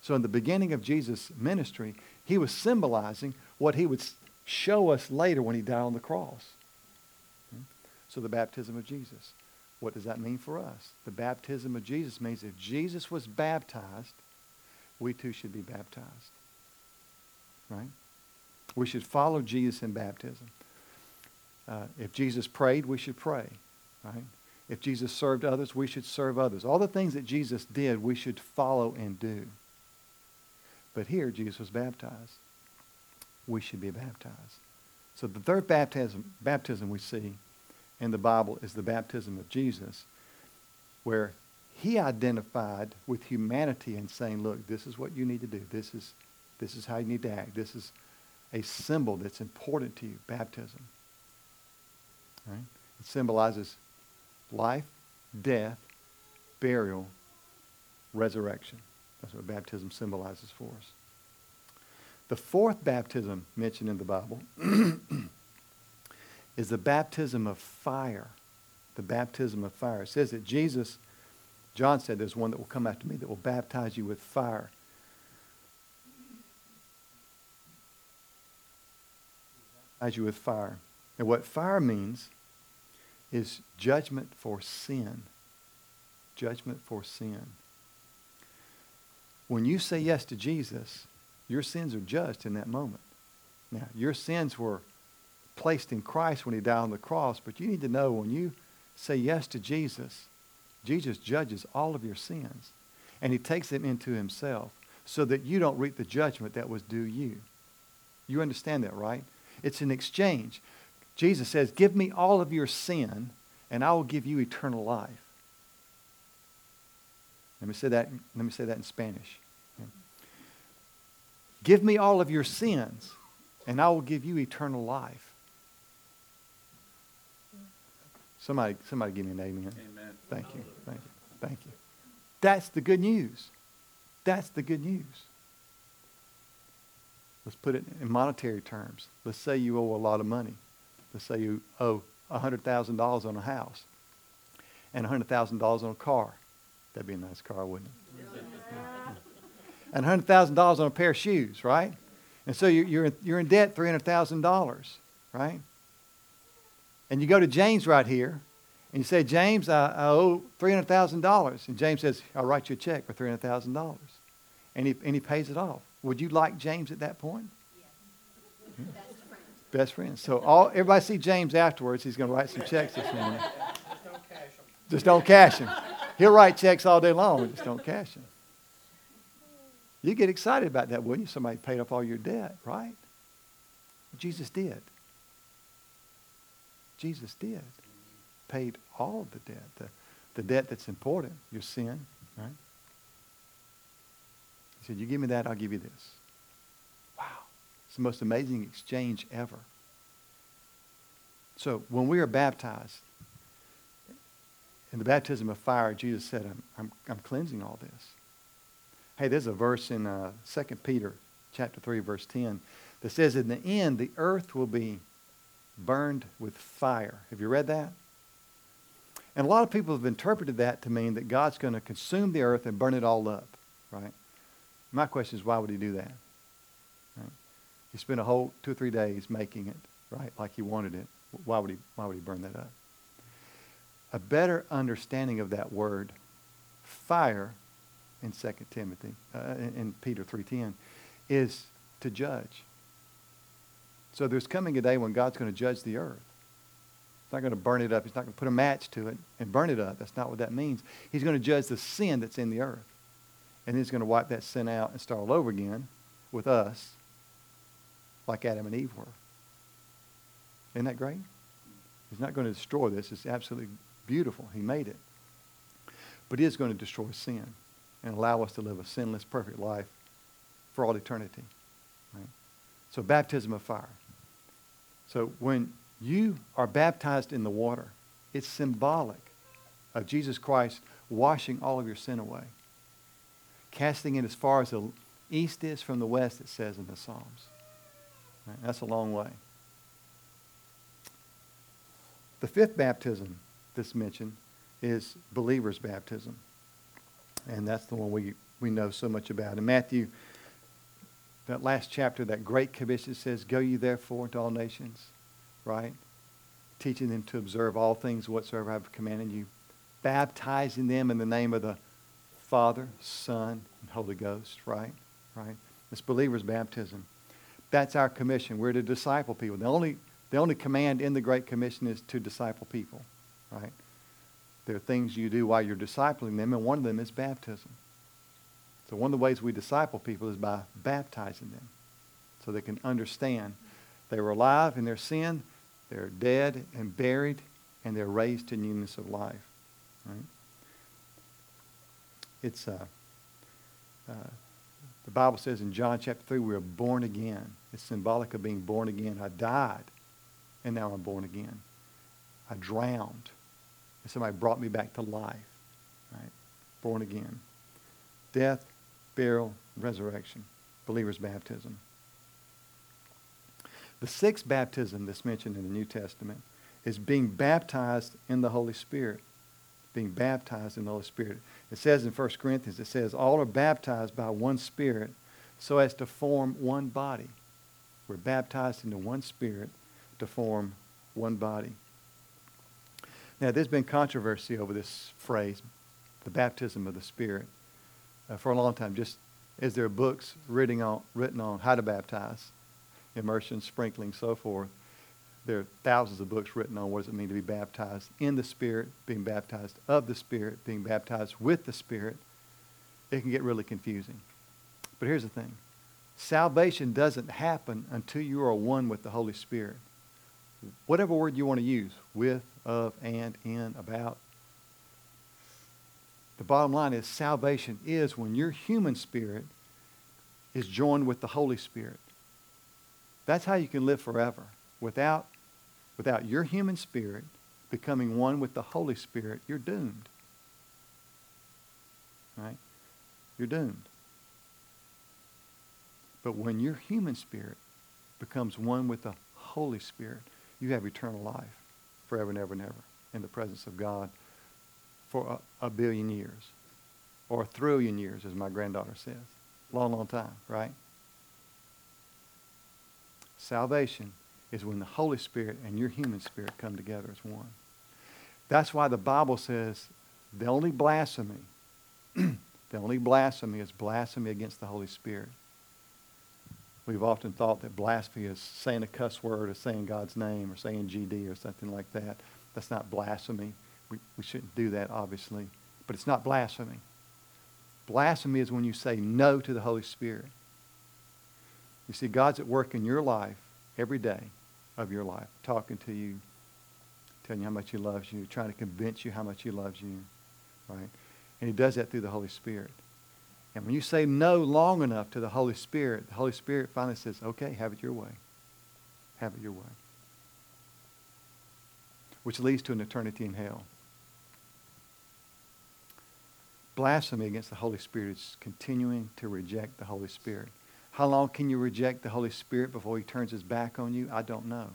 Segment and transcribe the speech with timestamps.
[0.00, 4.02] So, in the beginning of Jesus' ministry, he was symbolizing what he would
[4.44, 6.46] show us later when he died on the cross.
[8.08, 9.32] So, the baptism of Jesus.
[9.80, 10.92] What does that mean for us?
[11.04, 14.14] The baptism of Jesus means if Jesus was baptized,
[14.98, 16.30] we too should be baptized.
[17.68, 17.90] right?
[18.74, 20.46] We should follow Jesus in baptism.
[21.68, 23.46] Uh, if Jesus prayed, we should pray,
[24.04, 24.24] right?
[24.68, 26.64] If Jesus served others, we should serve others.
[26.64, 29.46] All the things that Jesus did, we should follow and do.
[30.94, 32.34] But here, Jesus was baptized.
[33.46, 34.60] We should be baptized.
[35.14, 37.38] So the third baptism, baptism we see
[38.00, 40.04] in the Bible is the baptism of Jesus,
[41.04, 41.32] where
[41.72, 45.62] he identified with humanity and saying, look, this is what you need to do.
[45.70, 46.14] This is,
[46.58, 47.54] this is how you need to act.
[47.54, 47.92] This is
[48.52, 50.80] a symbol that's important to you, baptism.
[52.46, 52.64] Right?
[53.00, 53.76] It symbolizes
[54.52, 54.84] life,
[55.40, 55.78] death,
[56.60, 57.08] burial,
[58.14, 58.78] resurrection.
[59.20, 60.92] That's what baptism symbolizes for us.
[62.28, 64.42] The fourth baptism mentioned in the Bible
[66.56, 68.30] is the baptism of fire.
[68.96, 70.02] The baptism of fire.
[70.02, 70.98] It says that Jesus,
[71.74, 74.70] John said, there's one that will come after me that will baptize you with fire.
[80.00, 80.78] Baptize you with fire.
[81.18, 82.30] And what fire means
[83.32, 85.22] is judgment for sin.
[86.34, 87.46] Judgment for sin.
[89.48, 91.06] When you say yes to Jesus,
[91.48, 93.00] your sins are judged in that moment.
[93.70, 94.80] Now, your sins were
[95.54, 98.30] placed in Christ when he died on the cross, but you need to know when
[98.30, 98.52] you
[98.94, 100.26] say yes to Jesus,
[100.84, 102.72] Jesus judges all of your sins,
[103.20, 104.70] and he takes them into himself
[105.04, 107.36] so that you don't reap the judgment that was due you.
[108.26, 109.24] You understand that, right?
[109.62, 110.60] It's an exchange.
[111.16, 113.30] Jesus says, Give me all of your sin,
[113.70, 115.10] and I will give you eternal life.
[117.60, 119.38] Let me say that, let me say that in Spanish.
[121.64, 123.10] Give me all of your sins,
[123.66, 125.32] and I will give you eternal life.
[128.38, 129.72] Somebody, somebody give me an amen.
[129.74, 130.10] Amen.
[130.30, 130.64] Thank you.
[130.84, 131.10] Thank you.
[131.40, 131.72] Thank you.
[132.40, 133.48] That's the good news.
[134.22, 135.24] That's the good news.
[137.44, 139.08] Let's put it in monetary terms.
[139.24, 140.54] Let's say you owe a lot of money.
[141.16, 143.84] Let's say you owe $100,000 on a house
[144.92, 146.34] and $100,000 on a car.
[146.92, 148.44] That'd be a nice car, wouldn't it?
[149.94, 151.94] and $100,000 on a pair of shoes, right?
[152.46, 154.86] And so you're, you're, in, you're in debt $300,000,
[155.32, 155.58] right?
[157.08, 158.42] And you go to James right here,
[158.92, 161.68] and you say, James, I, I owe $300,000.
[161.68, 163.96] And James says, I'll write you a check for $300,000.
[164.74, 165.80] And he, and he pays it off.
[166.02, 167.48] Would you like James at that point?
[167.78, 168.84] Yeah.
[168.92, 169.15] Friend.
[169.70, 170.18] Best friend.
[170.18, 172.02] So all, everybody see James afterwards.
[172.02, 173.40] He's going to write some checks this morning.
[174.88, 175.70] Just don't cash them.
[176.18, 178.24] He'll write checks all day long, just don't cash them.
[180.02, 181.30] You get excited about that, wouldn't you?
[181.30, 182.94] Somebody paid off all your debt, right?
[184.18, 184.80] Jesus did.
[186.96, 187.62] Jesus did.
[188.48, 189.68] Paid all the debt.
[189.76, 189.88] The,
[190.34, 192.06] the debt that's important, your sin,
[192.38, 192.48] right?
[194.80, 196.10] He said, You give me that, I'll give you this.
[197.96, 199.56] It's the most amazing exchange ever.
[201.56, 202.98] So when we are baptized,
[204.92, 208.10] in the baptism of fire, Jesus said, I'm, I'm, I'm cleansing all this.
[209.18, 211.14] Hey, there's a verse in uh, 2 Peter
[211.54, 212.60] chapter 3, verse 10
[213.00, 215.00] that says, In the end, the earth will be
[215.78, 217.20] burned with fire.
[217.30, 217.94] Have you read that?
[219.34, 222.32] And a lot of people have interpreted that to mean that God's going to consume
[222.32, 223.56] the earth and burn it all up,
[223.90, 224.12] right?
[224.92, 226.12] My question is, why would he do that?
[227.92, 229.76] He spent a whole two or three days making it,
[230.10, 231.06] right, like he wanted it.
[231.44, 232.70] Why would he, why would he burn that up?
[234.12, 236.12] A better understanding of that word,
[236.82, 237.54] fire,
[238.22, 240.74] in 2 Timothy, uh, in, in Peter 3.10,
[241.28, 241.64] is
[242.00, 242.64] to judge.
[244.12, 246.16] So there's coming a day when God's going to judge the earth.
[247.24, 248.04] He's not going to burn it up.
[248.04, 249.98] He's not going to put a match to it and burn it up.
[249.98, 250.82] That's not what that means.
[251.10, 252.84] He's going to judge the sin that's in the earth.
[253.66, 255.88] And he's going to wipe that sin out and start all over again
[256.30, 256.92] with us,
[258.26, 259.06] like Adam and Eve were.
[260.74, 261.18] Isn't that great?
[262.10, 263.12] He's not going to destroy this.
[263.12, 263.68] It's absolutely
[264.06, 264.48] beautiful.
[264.54, 264.96] He made it.
[266.28, 267.54] But he is going to destroy sin
[268.02, 269.86] and allow us to live a sinless, perfect life
[270.72, 271.42] for all eternity.
[272.14, 272.26] Right?
[272.90, 273.88] So baptism of fire.
[275.06, 277.92] So when you are baptized in the water,
[278.32, 279.32] it's symbolic
[279.94, 282.44] of Jesus Christ washing all of your sin away,
[283.70, 284.90] casting it as far as the
[285.30, 287.46] east is from the west, it says in the Psalms.
[288.62, 289.30] That's a long way.
[292.40, 293.38] The fifth baptism
[293.74, 294.36] that's mentioned
[294.82, 296.36] is believer's baptism.
[297.48, 299.58] And that's the one we, we know so much about.
[299.58, 300.08] In Matthew,
[301.46, 305.06] that last chapter, that great commission says, Go ye therefore into all nations,
[305.64, 305.94] right?
[306.78, 309.46] Teaching them to observe all things whatsoever I have commanded you,
[310.02, 311.78] baptizing them in the name of the
[312.48, 314.92] Father, Son, and Holy Ghost, right?
[315.34, 315.56] Right?
[315.90, 317.06] It's believer's baptism.
[317.70, 318.58] That's our commission.
[318.58, 319.56] We're to disciple people.
[319.56, 319.98] The only,
[320.30, 323.04] the only command in the Great Commission is to disciple people,
[323.50, 323.72] right?
[324.66, 327.70] There are things you do while you're discipling them, and one of them is baptism.
[328.88, 331.68] So one of the ways we disciple people is by baptizing them
[332.44, 333.54] so they can understand
[334.08, 335.42] they were alive in their sin,
[335.90, 337.42] they're dead and buried,
[337.84, 339.34] and they're raised to newness of life.
[340.04, 340.24] Right?
[342.42, 342.84] It's uh,
[344.08, 344.14] uh,
[345.06, 347.54] the Bible says in John chapter 3, we are born again.
[347.72, 349.18] It's symbolic of being born again.
[349.22, 349.84] I died,
[350.64, 351.62] and now I'm born again.
[352.50, 353.30] I drowned,
[354.02, 355.36] and somebody brought me back to life.
[356.12, 356.30] Right?
[356.82, 357.40] Born again.
[358.32, 358.66] Death,
[359.14, 360.44] burial, resurrection.
[360.86, 361.78] Believer's baptism.
[364.00, 366.42] The sixth baptism that's mentioned in the New Testament
[366.84, 369.20] is being baptized in the Holy Spirit.
[369.96, 371.38] Being baptized in the Holy Spirit.
[371.72, 375.10] It says in 1 Corinthians, it says, all are baptized by one Spirit
[375.58, 377.28] so as to form one body.
[378.06, 379.70] We're baptized into one Spirit
[380.18, 380.74] to form
[381.14, 381.76] one body.
[383.40, 385.62] Now, there's been controversy over this phrase,
[386.24, 387.46] the baptism of the Spirit,
[388.28, 388.94] uh, for a long time.
[388.94, 389.16] Just
[389.60, 392.50] as there are books written on, written on how to baptize,
[393.14, 394.68] immersion, sprinkling, so forth.
[395.46, 398.34] There are thousands of books written on what does it mean to be baptized in
[398.34, 402.16] the Spirit, being baptized of the Spirit, being baptized with the Spirit.
[403.12, 404.20] It can get really confusing.
[404.98, 405.56] But here's the thing.
[406.16, 409.76] Salvation doesn't happen until you are one with the Holy Spirit.
[410.86, 414.16] Whatever word you want to use, with, of, and, in, about.
[416.38, 419.44] The bottom line is salvation is when your human spirit
[420.54, 422.00] is joined with the Holy Spirit.
[423.26, 424.44] That's how you can live forever.
[424.80, 425.26] Without,
[425.96, 427.24] without your human spirit
[427.70, 430.08] becoming one with the Holy Spirit, you're doomed.
[432.36, 432.56] Right?
[433.38, 433.88] You're doomed.
[436.22, 437.56] But when your human spirit
[438.18, 440.22] becomes one with the Holy Spirit,
[440.60, 441.44] you have eternal life
[442.08, 444.10] forever and ever and ever in the presence of God
[445.08, 446.50] for a, a billion years
[447.28, 449.14] or a trillion years, as my granddaughter says.
[449.72, 450.70] Long, long time, right?
[453.36, 454.12] Salvation
[454.52, 457.48] is when the Holy Spirit and your human spirit come together as one.
[458.48, 459.88] That's why the Bible says
[460.36, 461.42] the only blasphemy,
[462.14, 462.36] the
[462.74, 465.28] only blasphemy is blasphemy against the Holy Spirit.
[466.86, 470.56] We've often thought that blasphemy is saying a cuss word or saying God's name or
[470.56, 472.18] saying GD or something like that.
[472.54, 473.54] That's not blasphemy.
[473.90, 475.48] We, we shouldn't do that, obviously.
[475.88, 476.78] But it's not blasphemy.
[477.86, 480.26] Blasphemy is when you say no to the Holy Spirit.
[481.88, 483.36] You see, God's at work in your life
[483.78, 484.20] every day
[484.76, 486.20] of your life, talking to you,
[487.24, 489.80] telling you how much he loves you, trying to convince you how much he loves
[489.80, 490.04] you,
[490.68, 490.88] right?
[491.40, 492.70] And he does that through the Holy Spirit.
[493.54, 496.94] And when you say no long enough to the Holy Spirit, the Holy Spirit finally
[496.94, 498.10] says, okay, have it your way.
[499.16, 499.72] Have it your way.
[502.22, 503.64] Which leads to an eternity in hell.
[506.74, 510.48] Blasphemy against the Holy Spirit is continuing to reject the Holy Spirit.
[510.96, 514.08] How long can you reject the Holy Spirit before he turns his back on you?
[514.10, 514.70] I don't know.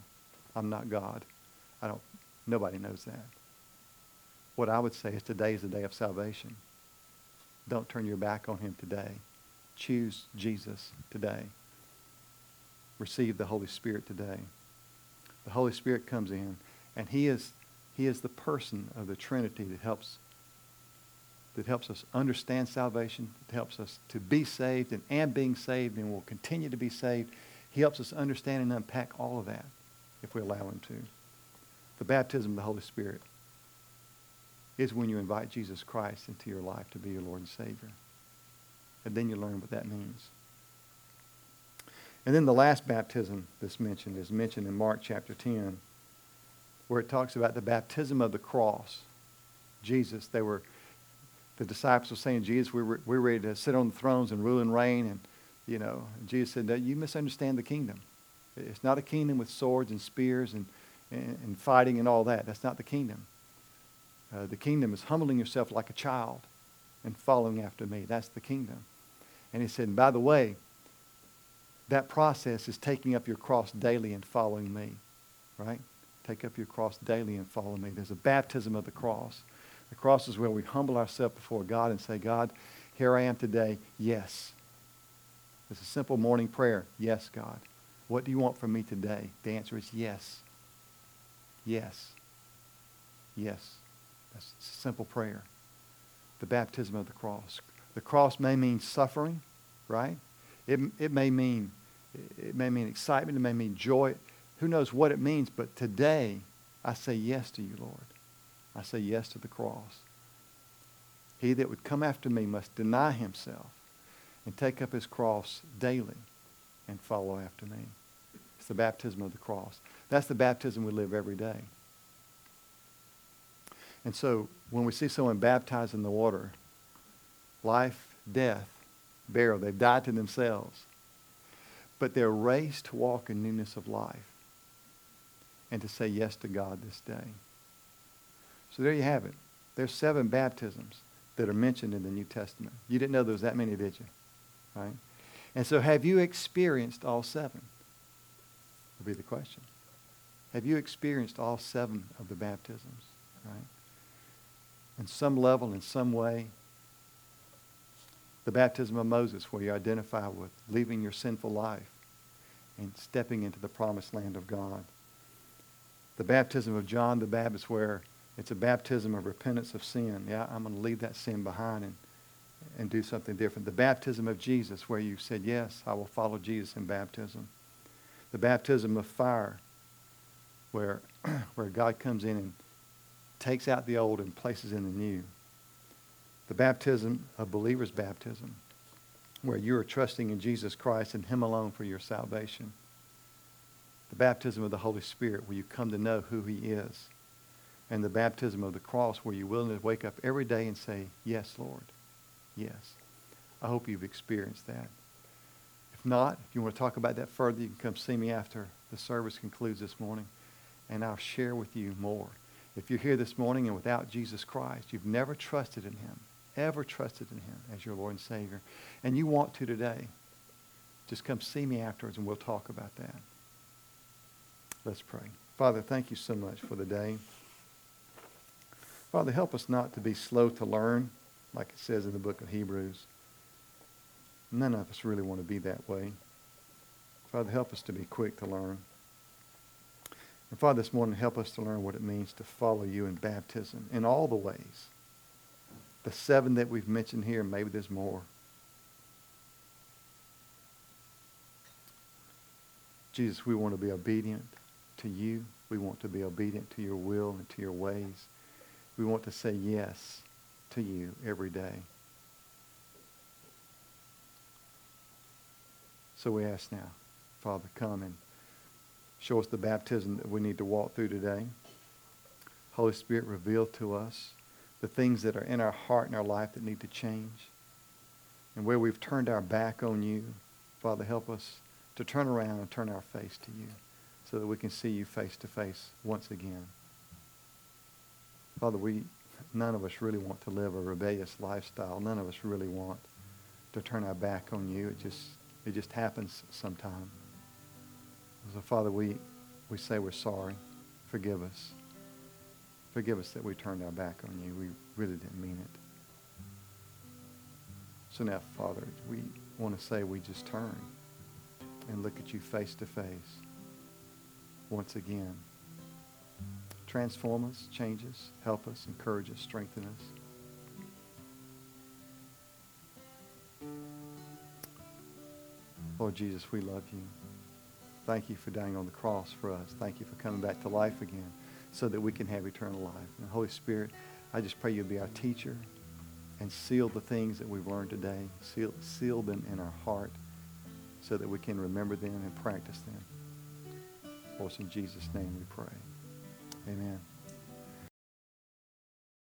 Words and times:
I'm 0.54 0.70
not 0.70 0.88
God. 0.88 1.24
I 1.82 1.88
don't 1.88 2.00
nobody 2.46 2.78
knows 2.78 3.02
that. 3.06 3.26
What 4.54 4.68
I 4.68 4.78
would 4.78 4.94
say 4.94 5.14
is 5.14 5.24
today 5.24 5.54
is 5.54 5.62
the 5.62 5.68
day 5.68 5.82
of 5.82 5.92
salvation. 5.92 6.54
Don't 7.68 7.88
turn 7.88 8.06
your 8.06 8.16
back 8.16 8.48
on 8.48 8.58
him 8.58 8.76
today. 8.78 9.16
Choose 9.74 10.26
Jesus 10.36 10.92
today. 11.10 11.46
Receive 13.00 13.36
the 13.36 13.46
Holy 13.46 13.66
Spirit 13.66 14.06
today. 14.06 14.38
The 15.44 15.50
Holy 15.50 15.72
Spirit 15.72 16.06
comes 16.06 16.30
in 16.30 16.56
and 16.94 17.08
he 17.08 17.26
is 17.26 17.52
he 17.96 18.06
is 18.06 18.20
the 18.20 18.28
person 18.28 18.92
of 18.94 19.08
the 19.08 19.16
Trinity 19.16 19.64
that 19.64 19.80
helps 19.80 20.18
that 21.54 21.66
helps 21.66 21.90
us 21.90 22.04
understand 22.14 22.68
salvation, 22.68 23.30
that 23.46 23.54
helps 23.54 23.78
us 23.78 23.98
to 24.08 24.18
be 24.18 24.44
saved 24.44 24.92
and 24.92 25.02
am 25.10 25.30
being 25.30 25.54
saved 25.54 25.98
and 25.98 26.10
will 26.10 26.22
continue 26.22 26.70
to 26.70 26.76
be 26.76 26.88
saved. 26.88 27.34
He 27.70 27.80
helps 27.80 28.00
us 28.00 28.12
understand 28.12 28.62
and 28.62 28.72
unpack 28.72 29.18
all 29.18 29.38
of 29.38 29.46
that 29.46 29.64
if 30.22 30.34
we 30.34 30.40
allow 30.40 30.68
him 30.68 30.80
to. 30.88 30.94
The 31.98 32.04
baptism 32.04 32.52
of 32.52 32.56
the 32.56 32.62
Holy 32.62 32.80
Spirit 32.80 33.20
is 34.78 34.94
when 34.94 35.08
you 35.08 35.18
invite 35.18 35.50
Jesus 35.50 35.82
Christ 35.82 36.28
into 36.28 36.48
your 36.48 36.62
life 36.62 36.90
to 36.90 36.98
be 36.98 37.10
your 37.10 37.22
Lord 37.22 37.40
and 37.40 37.48
Savior. 37.48 37.92
And 39.04 39.14
then 39.14 39.28
you 39.28 39.36
learn 39.36 39.60
what 39.60 39.70
that 39.70 39.86
means. 39.86 40.30
And 42.24 42.34
then 42.34 42.46
the 42.46 42.52
last 42.52 42.86
baptism 42.86 43.48
that's 43.60 43.80
mentioned 43.80 44.16
is 44.16 44.30
mentioned 44.30 44.66
in 44.66 44.74
Mark 44.74 45.00
chapter 45.02 45.34
10, 45.34 45.78
where 46.88 47.00
it 47.00 47.08
talks 47.08 47.36
about 47.36 47.54
the 47.54 47.62
baptism 47.62 48.20
of 48.20 48.32
the 48.32 48.38
cross. 48.38 49.00
Jesus, 49.82 50.28
they 50.28 50.42
were 50.42 50.62
the 51.56 51.64
disciples 51.64 52.10
were 52.10 52.16
saying, 52.16 52.44
Jesus, 52.44 52.72
we're, 52.72 53.00
we're 53.04 53.20
ready 53.20 53.40
to 53.40 53.54
sit 53.54 53.74
on 53.74 53.90
the 53.90 53.96
thrones 53.96 54.32
and 54.32 54.44
rule 54.44 54.60
and 54.60 54.72
reign. 54.72 55.06
And, 55.06 55.20
you 55.66 55.78
know, 55.78 56.06
Jesus 56.26 56.54
said, 56.54 56.66
no, 56.66 56.74
you 56.74 56.96
misunderstand 56.96 57.58
the 57.58 57.62
kingdom. 57.62 58.00
It's 58.56 58.82
not 58.82 58.98
a 58.98 59.02
kingdom 59.02 59.38
with 59.38 59.48
swords 59.48 59.90
and 59.90 60.00
spears 60.00 60.54
and, 60.54 60.66
and, 61.10 61.38
and 61.44 61.58
fighting 61.58 61.98
and 61.98 62.08
all 62.08 62.24
that. 62.24 62.46
That's 62.46 62.64
not 62.64 62.76
the 62.76 62.82
kingdom. 62.82 63.26
Uh, 64.34 64.46
the 64.46 64.56
kingdom 64.56 64.94
is 64.94 65.04
humbling 65.04 65.38
yourself 65.38 65.70
like 65.70 65.90
a 65.90 65.94
child 65.94 66.40
and 67.04 67.16
following 67.16 67.62
after 67.62 67.86
me. 67.86 68.06
That's 68.08 68.28
the 68.28 68.40
kingdom. 68.40 68.84
And 69.52 69.62
he 69.62 69.68
said, 69.68 69.88
and 69.88 69.96
by 69.96 70.10
the 70.10 70.20
way, 70.20 70.56
that 71.88 72.08
process 72.08 72.68
is 72.68 72.78
taking 72.78 73.14
up 73.14 73.28
your 73.28 73.36
cross 73.36 73.72
daily 73.72 74.14
and 74.14 74.24
following 74.24 74.72
me. 74.72 74.96
Right? 75.58 75.80
Take 76.26 76.44
up 76.44 76.56
your 76.56 76.66
cross 76.66 76.98
daily 76.98 77.36
and 77.36 77.46
follow 77.46 77.76
me. 77.76 77.90
There's 77.90 78.10
a 78.10 78.16
baptism 78.16 78.74
of 78.74 78.84
the 78.84 78.90
cross. 78.90 79.42
The 79.92 79.96
cross 79.96 80.26
is 80.26 80.38
where 80.38 80.48
we 80.48 80.62
humble 80.62 80.96
ourselves 80.96 81.34
before 81.34 81.64
God 81.64 81.90
and 81.90 82.00
say, 82.00 82.16
God, 82.16 82.50
here 82.94 83.14
I 83.14 83.24
am 83.24 83.36
today. 83.36 83.78
Yes. 83.98 84.54
It's 85.70 85.82
a 85.82 85.84
simple 85.84 86.16
morning 86.16 86.48
prayer. 86.48 86.86
Yes, 86.98 87.28
God. 87.30 87.60
What 88.08 88.24
do 88.24 88.30
you 88.30 88.38
want 88.38 88.56
from 88.56 88.72
me 88.72 88.84
today? 88.84 89.32
The 89.42 89.50
answer 89.50 89.76
is 89.76 89.90
yes. 89.92 90.38
Yes. 91.66 92.12
Yes. 93.36 93.74
That's 94.32 94.54
a 94.58 94.62
simple 94.62 95.04
prayer. 95.04 95.42
The 96.40 96.46
baptism 96.46 96.96
of 96.96 97.04
the 97.04 97.12
cross. 97.12 97.60
The 97.94 98.00
cross 98.00 98.40
may 98.40 98.56
mean 98.56 98.80
suffering, 98.80 99.42
right? 99.88 100.16
It, 100.66 100.80
it 100.98 101.12
may 101.12 101.28
mean 101.28 101.70
It- 102.14 102.48
It 102.48 102.54
may 102.54 102.70
mean 102.70 102.88
excitement. 102.88 103.36
It 103.36 103.40
may 103.40 103.52
mean 103.52 103.74
joy. 103.74 104.14
Who 104.60 104.68
knows 104.68 104.90
what 104.90 105.12
it 105.12 105.18
means? 105.18 105.50
But 105.50 105.76
today, 105.76 106.40
I 106.82 106.94
say 106.94 107.12
yes 107.14 107.50
to 107.52 107.62
you, 107.62 107.76
Lord. 107.78 108.06
I 108.74 108.82
say 108.82 108.98
yes 108.98 109.28
to 109.30 109.38
the 109.38 109.48
cross. 109.48 109.98
He 111.38 111.52
that 111.54 111.68
would 111.68 111.84
come 111.84 112.02
after 112.02 112.30
me 112.30 112.46
must 112.46 112.74
deny 112.74 113.12
himself 113.12 113.66
and 114.46 114.56
take 114.56 114.80
up 114.80 114.92
his 114.92 115.06
cross 115.06 115.62
daily 115.78 116.16
and 116.88 117.00
follow 117.00 117.38
after 117.38 117.66
me. 117.66 117.88
It's 118.58 118.68
the 118.68 118.74
baptism 118.74 119.22
of 119.22 119.32
the 119.32 119.38
cross. 119.38 119.80
That's 120.08 120.26
the 120.26 120.34
baptism 120.34 120.84
we 120.84 120.92
live 120.92 121.12
every 121.12 121.34
day. 121.34 121.62
And 124.04 124.14
so 124.14 124.48
when 124.70 124.84
we 124.84 124.92
see 124.92 125.08
someone 125.08 125.38
baptized 125.38 125.94
in 125.94 126.02
the 126.02 126.10
water, 126.10 126.52
life, 127.62 128.08
death, 128.30 128.68
burial, 129.28 129.58
they've 129.58 129.76
died 129.76 130.04
to 130.04 130.12
themselves. 130.12 130.84
But 131.98 132.14
they're 132.14 132.30
raised 132.30 132.86
to 132.86 132.96
walk 132.96 133.30
in 133.30 133.42
newness 133.42 133.76
of 133.76 133.86
life 133.86 134.16
and 135.70 135.80
to 135.82 135.88
say 135.88 136.06
yes 136.06 136.36
to 136.36 136.48
God 136.48 136.82
this 136.82 137.00
day. 137.00 137.32
So 138.76 138.82
there 138.82 138.92
you 138.92 139.02
have 139.02 139.24
it. 139.24 139.34
There's 139.74 139.92
seven 139.92 140.28
baptisms 140.28 141.00
that 141.36 141.48
are 141.48 141.54
mentioned 141.54 141.94
in 141.94 142.02
the 142.02 142.10
New 142.10 142.24
Testament. 142.24 142.74
You 142.88 142.98
didn't 142.98 143.12
know 143.12 143.22
there 143.22 143.32
was 143.32 143.42
that 143.42 143.56
many, 143.56 143.76
did 143.76 143.98
you? 143.98 144.06
Right? 144.74 144.92
And 145.54 145.66
so 145.66 145.80
have 145.80 146.04
you 146.04 146.18
experienced 146.18 147.04
all 147.04 147.22
seven? 147.22 147.60
Would 148.98 149.06
be 149.06 149.12
the 149.14 149.22
question. 149.22 149.62
Have 150.52 150.66
you 150.66 150.76
experienced 150.76 151.38
all 151.38 151.58
seven 151.58 152.04
of 152.18 152.28
the 152.28 152.34
baptisms? 152.34 153.04
Right? 153.44 153.64
In 154.98 155.06
some 155.06 155.36
level, 155.36 155.72
in 155.72 155.80
some 155.80 156.12
way, 156.12 156.46
the 158.44 158.52
baptism 158.52 158.96
of 158.96 159.06
Moses, 159.06 159.52
where 159.52 159.62
you 159.62 159.72
identify 159.72 160.28
with 160.28 160.50
leaving 160.68 161.02
your 161.02 161.12
sinful 161.12 161.50
life 161.50 161.90
and 162.78 162.92
stepping 162.96 163.42
into 163.42 163.60
the 163.60 163.68
promised 163.68 164.14
land 164.14 164.36
of 164.36 164.46
God. 164.46 164.84
The 166.16 166.24
baptism 166.24 166.76
of 166.76 166.86
John 166.86 167.18
the 167.18 167.26
Baptist, 167.26 167.70
where 167.70 168.02
it's 168.38 168.50
a 168.50 168.54
baptism 168.54 169.14
of 169.14 169.26
repentance 169.26 169.74
of 169.74 169.84
sin. 169.84 170.26
Yeah, 170.28 170.46
I'm 170.50 170.62
going 170.62 170.74
to 170.74 170.80
leave 170.80 171.00
that 171.00 171.16
sin 171.16 171.42
behind 171.42 171.84
and, 171.84 171.94
and 172.78 172.88
do 172.88 173.02
something 173.02 173.36
different. 173.36 173.66
The 173.66 173.72
baptism 173.72 174.26
of 174.26 174.38
Jesus, 174.38 174.88
where 174.88 175.00
you 175.00 175.16
said, 175.16 175.42
Yes, 175.44 175.82
I 175.86 175.94
will 175.94 176.06
follow 176.06 176.38
Jesus 176.38 176.76
in 176.76 176.86
baptism. 176.86 177.48
The 178.32 178.38
baptism 178.38 178.96
of 178.96 179.06
fire, 179.06 179.58
where, 180.70 181.02
where 181.54 181.68
God 181.68 181.98
comes 181.98 182.24
in 182.24 182.36
and 182.36 182.52
takes 183.38 183.68
out 183.68 183.86
the 183.86 183.98
old 183.98 184.20
and 184.20 184.34
places 184.34 184.72
in 184.72 184.84
the 184.84 184.98
new. 184.98 185.22
The 186.48 186.54
baptism 186.54 187.28
of 187.38 187.50
believers' 187.50 187.90
baptism, 187.90 188.54
where 189.42 189.58
you 189.58 189.76
are 189.76 189.84
trusting 189.84 190.30
in 190.30 190.40
Jesus 190.40 190.74
Christ 190.74 191.14
and 191.14 191.26
Him 191.26 191.42
alone 191.42 191.70
for 191.70 191.84
your 191.84 191.98
salvation. 191.98 192.72
The 194.10 194.16
baptism 194.16 194.62
of 194.62 194.70
the 194.70 194.78
Holy 194.78 195.00
Spirit, 195.00 195.46
where 195.46 195.56
you 195.56 195.64
come 195.64 195.90
to 195.90 195.98
know 195.98 196.22
who 196.22 196.42
He 196.42 196.56
is. 196.58 197.08
And 197.90 198.02
the 198.02 198.08
baptism 198.08 198.62
of 198.62 198.72
the 198.72 198.80
cross, 198.80 199.18
where 199.18 199.34
you're 199.34 199.46
willing 199.46 199.76
to 199.76 199.84
wake 199.84 200.04
up 200.04 200.14
every 200.22 200.44
day 200.44 200.66
and 200.66 200.76
say, 200.76 201.06
Yes, 201.24 201.54
Lord. 201.58 201.84
Yes. 202.56 202.94
I 203.60 203.68
hope 203.68 203.88
you've 203.88 204.04
experienced 204.04 204.66
that. 204.66 204.88
If 205.92 206.04
not, 206.04 206.38
if 206.48 206.54
you 206.54 206.62
want 206.62 206.74
to 206.74 206.78
talk 206.78 206.96
about 206.96 207.16
that 207.16 207.28
further, 207.28 207.60
you 207.60 207.68
can 207.68 207.76
come 207.76 207.96
see 207.96 208.16
me 208.16 208.30
after 208.32 208.68
the 208.90 208.96
service 208.98 209.38
concludes 209.38 209.80
this 209.80 209.98
morning, 210.00 210.26
and 210.90 211.04
I'll 211.04 211.16
share 211.16 211.54
with 211.54 211.76
you 211.76 211.94
more. 211.98 212.28
If 212.76 212.90
you're 212.90 212.98
here 212.98 213.16
this 213.16 213.38
morning 213.38 213.66
and 213.66 213.76
without 213.76 214.10
Jesus 214.10 214.44
Christ, 214.44 214.92
you've 214.92 215.06
never 215.06 215.34
trusted 215.34 215.84
in 215.84 215.92
Him, 215.92 216.20
ever 216.56 216.84
trusted 216.84 217.28
in 217.30 217.38
Him 217.38 217.56
as 217.74 217.86
your 217.86 217.94
Lord 217.94 218.12
and 218.12 218.20
Savior, 218.20 218.60
and 219.04 219.16
you 219.16 219.26
want 219.26 219.54
to 219.54 219.66
today, 219.66 220.08
just 221.06 221.24
come 221.24 221.40
see 221.40 221.66
me 221.66 221.80
afterwards 221.80 222.16
and 222.16 222.26
we'll 222.26 222.36
talk 222.36 222.68
about 222.68 222.94
that. 222.96 223.16
Let's 224.84 225.02
pray. 225.02 225.28
Father, 225.58 225.82
thank 225.82 226.10
you 226.10 226.16
so 226.16 226.34
much 226.34 226.60
for 226.60 226.74
the 226.74 226.86
day. 226.86 227.16
Father, 229.12 229.30
help 229.30 229.54
us 229.54 229.68
not 229.68 229.92
to 229.92 230.00
be 230.00 230.14
slow 230.14 230.48
to 230.48 230.64
learn, 230.64 231.10
like 231.52 231.68
it 231.68 231.78
says 231.78 232.06
in 232.06 232.12
the 232.12 232.18
book 232.18 232.40
of 232.40 232.48
Hebrews. 232.48 233.04
None 234.50 234.74
of 234.74 234.88
us 234.90 235.04
really 235.04 235.22
want 235.22 235.40
to 235.40 235.46
be 235.46 235.58
that 235.58 235.86
way. 235.86 236.12
Father, 237.30 237.50
help 237.50 237.72
us 237.74 237.82
to 237.82 237.92
be 237.92 238.04
quick 238.06 238.38
to 238.38 238.46
learn. 238.46 238.78
And 240.50 240.58
Father, 240.58 240.82
this 240.82 240.92
morning, 240.92 241.14
help 241.14 241.36
us 241.36 241.50
to 241.52 241.62
learn 241.62 241.82
what 241.82 241.94
it 241.94 242.02
means 242.02 242.32
to 242.34 242.44
follow 242.44 242.84
you 242.84 243.06
in 243.06 243.14
baptism 243.14 243.88
in 243.92 244.04
all 244.04 244.28
the 244.28 244.34
ways. 244.34 244.88
The 246.04 246.12
seven 246.12 246.54
that 246.54 246.68
we've 246.68 246.88
mentioned 246.88 247.24
here, 247.24 247.44
maybe 247.44 247.70
there's 247.70 247.90
more. 247.90 248.22
Jesus, 253.12 253.44
we 253.44 253.54
want 253.54 253.74
to 253.74 253.78
be 253.78 253.92
obedient 253.92 254.44
to 254.98 255.08
you. 255.08 255.44
We 255.68 255.78
want 255.78 256.00
to 256.00 256.08
be 256.08 256.22
obedient 256.22 256.70
to 256.76 256.82
your 256.82 256.96
will 256.96 257.36
and 257.38 257.48
to 257.50 257.62
your 257.62 257.72
ways. 257.72 258.26
We 258.96 259.04
want 259.04 259.22
to 259.24 259.30
say 259.30 259.52
yes 259.52 260.22
to 260.70 260.82
you 260.82 261.14
every 261.26 261.50
day. 261.50 261.82
So 266.16 266.30
we 266.30 266.44
ask 266.44 266.70
now, 266.70 266.90
Father, 267.40 267.68
come 267.74 268.02
and 268.02 268.14
show 269.18 269.40
us 269.40 269.46
the 269.46 269.56
baptism 269.56 270.18
that 270.18 270.28
we 270.28 270.40
need 270.40 270.58
to 270.58 270.64
walk 270.64 270.94
through 270.94 271.08
today. 271.08 271.46
Holy 272.72 272.92
Spirit, 272.92 273.24
reveal 273.24 273.66
to 273.66 273.94
us 273.94 274.30
the 274.80 274.88
things 274.88 275.22
that 275.22 275.36
are 275.36 275.44
in 275.44 275.60
our 275.60 275.72
heart 275.72 276.06
and 276.06 276.16
our 276.16 276.24
life 276.24 276.52
that 276.52 276.62
need 276.62 276.80
to 276.80 276.86
change. 276.86 277.48
And 278.54 278.64
where 278.64 278.78
we've 278.78 279.00
turned 279.00 279.28
our 279.28 279.40
back 279.40 279.82
on 279.82 280.02
you, 280.02 280.24
Father, 280.80 281.04
help 281.04 281.28
us 281.28 281.56
to 281.96 282.04
turn 282.04 282.26
around 282.26 282.58
and 282.58 282.70
turn 282.70 282.88
our 282.88 283.02
face 283.02 283.38
to 283.42 283.50
you 283.58 283.68
so 284.30 284.38
that 284.38 284.46
we 284.46 284.56
can 284.56 284.70
see 284.70 284.90
you 284.90 285.04
face 285.04 285.36
to 285.38 285.46
face 285.46 285.90
once 286.04 286.30
again. 286.30 286.66
Father, 288.62 288.78
we 288.78 289.02
none 289.54 289.74
of 289.74 289.84
us 289.84 289.94
really 289.98 290.18
want 290.18 290.40
to 290.42 290.50
live 290.50 290.76
a 290.76 290.80
rebellious 290.80 291.36
lifestyle. 291.40 291.98
None 291.98 292.16
of 292.16 292.28
us 292.28 292.36
really 292.44 292.68
want 292.68 293.00
to 293.72 293.82
turn 293.82 294.04
our 294.04 294.14
back 294.14 294.50
on 294.52 294.70
you. 294.70 294.86
It 294.86 295.00
just 295.00 295.30
it 295.66 295.72
just 295.72 295.92
happens 295.92 296.44
sometime. 296.50 297.10
So 298.54 298.60
Father, 298.60 298.92
we 298.92 299.18
we 299.68 299.78
say 299.78 299.98
we're 299.98 300.12
sorry. 300.12 300.54
Forgive 301.06 301.42
us. 301.42 301.74
Forgive 302.92 303.18
us 303.18 303.32
that 303.32 303.42
we 303.42 303.56
turned 303.56 303.82
our 303.82 303.90
back 303.90 304.22
on 304.28 304.40
you. 304.46 304.54
We 304.54 304.68
really 304.94 305.16
didn't 305.16 305.40
mean 305.40 305.58
it. 305.60 306.44
So 308.10 308.22
now, 308.22 308.42
Father, 308.56 308.86
we 309.10 309.24
want 309.58 309.76
to 309.76 309.84
say 309.84 310.04
we 310.04 310.20
just 310.20 310.46
turn 310.46 310.78
and 311.88 312.04
look 312.04 312.16
at 312.20 312.32
you 312.32 312.38
face 312.38 312.76
to 312.76 312.86
face 312.86 313.40
once 314.70 314.94
again. 314.94 315.34
Transform 316.92 317.48
us, 317.48 317.68
change 317.72 318.04
us, 318.04 318.32
help 318.44 318.68
us, 318.68 318.84
encourage 318.86 319.30
us, 319.30 319.40
strengthen 319.40 319.82
us. 319.84 320.02
Lord 325.98 326.14
Jesus, 326.14 326.52
we 326.52 326.60
love 326.60 326.82
you. 326.92 327.00
Thank 328.04 328.28
you 328.28 328.36
for 328.36 328.50
dying 328.50 328.76
on 328.76 328.84
the 328.84 328.90
cross 328.90 329.34
for 329.40 329.50
us. 329.50 329.74
Thank 329.80 330.00
you 330.00 330.06
for 330.06 330.16
coming 330.16 330.42
back 330.42 330.60
to 330.64 330.68
life 330.68 331.00
again 331.00 331.32
so 331.70 331.88
that 331.88 331.98
we 331.98 332.12
can 332.12 332.26
have 332.26 332.44
eternal 332.44 332.80
life. 332.82 333.08
And 333.18 333.30
Holy 333.30 333.48
Spirit, 333.48 333.92
I 334.34 334.42
just 334.42 334.60
pray 334.60 334.72
you'll 334.72 334.84
be 334.84 334.98
our 334.98 335.08
teacher 335.14 335.56
and 336.40 336.52
seal 336.52 336.90
the 336.90 337.00
things 337.00 337.38
that 337.38 337.48
we've 337.48 337.66
learned 337.66 337.88
today. 337.88 338.28
Seal, 338.42 338.74
seal 338.80 339.22
them 339.22 339.46
in 339.50 339.60
our 339.60 339.72
heart 339.86 340.12
so 341.00 341.16
that 341.16 341.26
we 341.26 341.38
can 341.38 341.58
remember 341.58 341.96
them 341.96 342.20
and 342.22 342.34
practice 342.42 342.80
them. 342.80 344.12
For 344.36 344.50
in 344.60 344.68
Jesus' 344.68 345.08
name 345.14 345.34
we 345.38 345.46
pray. 345.48 345.72
Amen. 346.68 347.11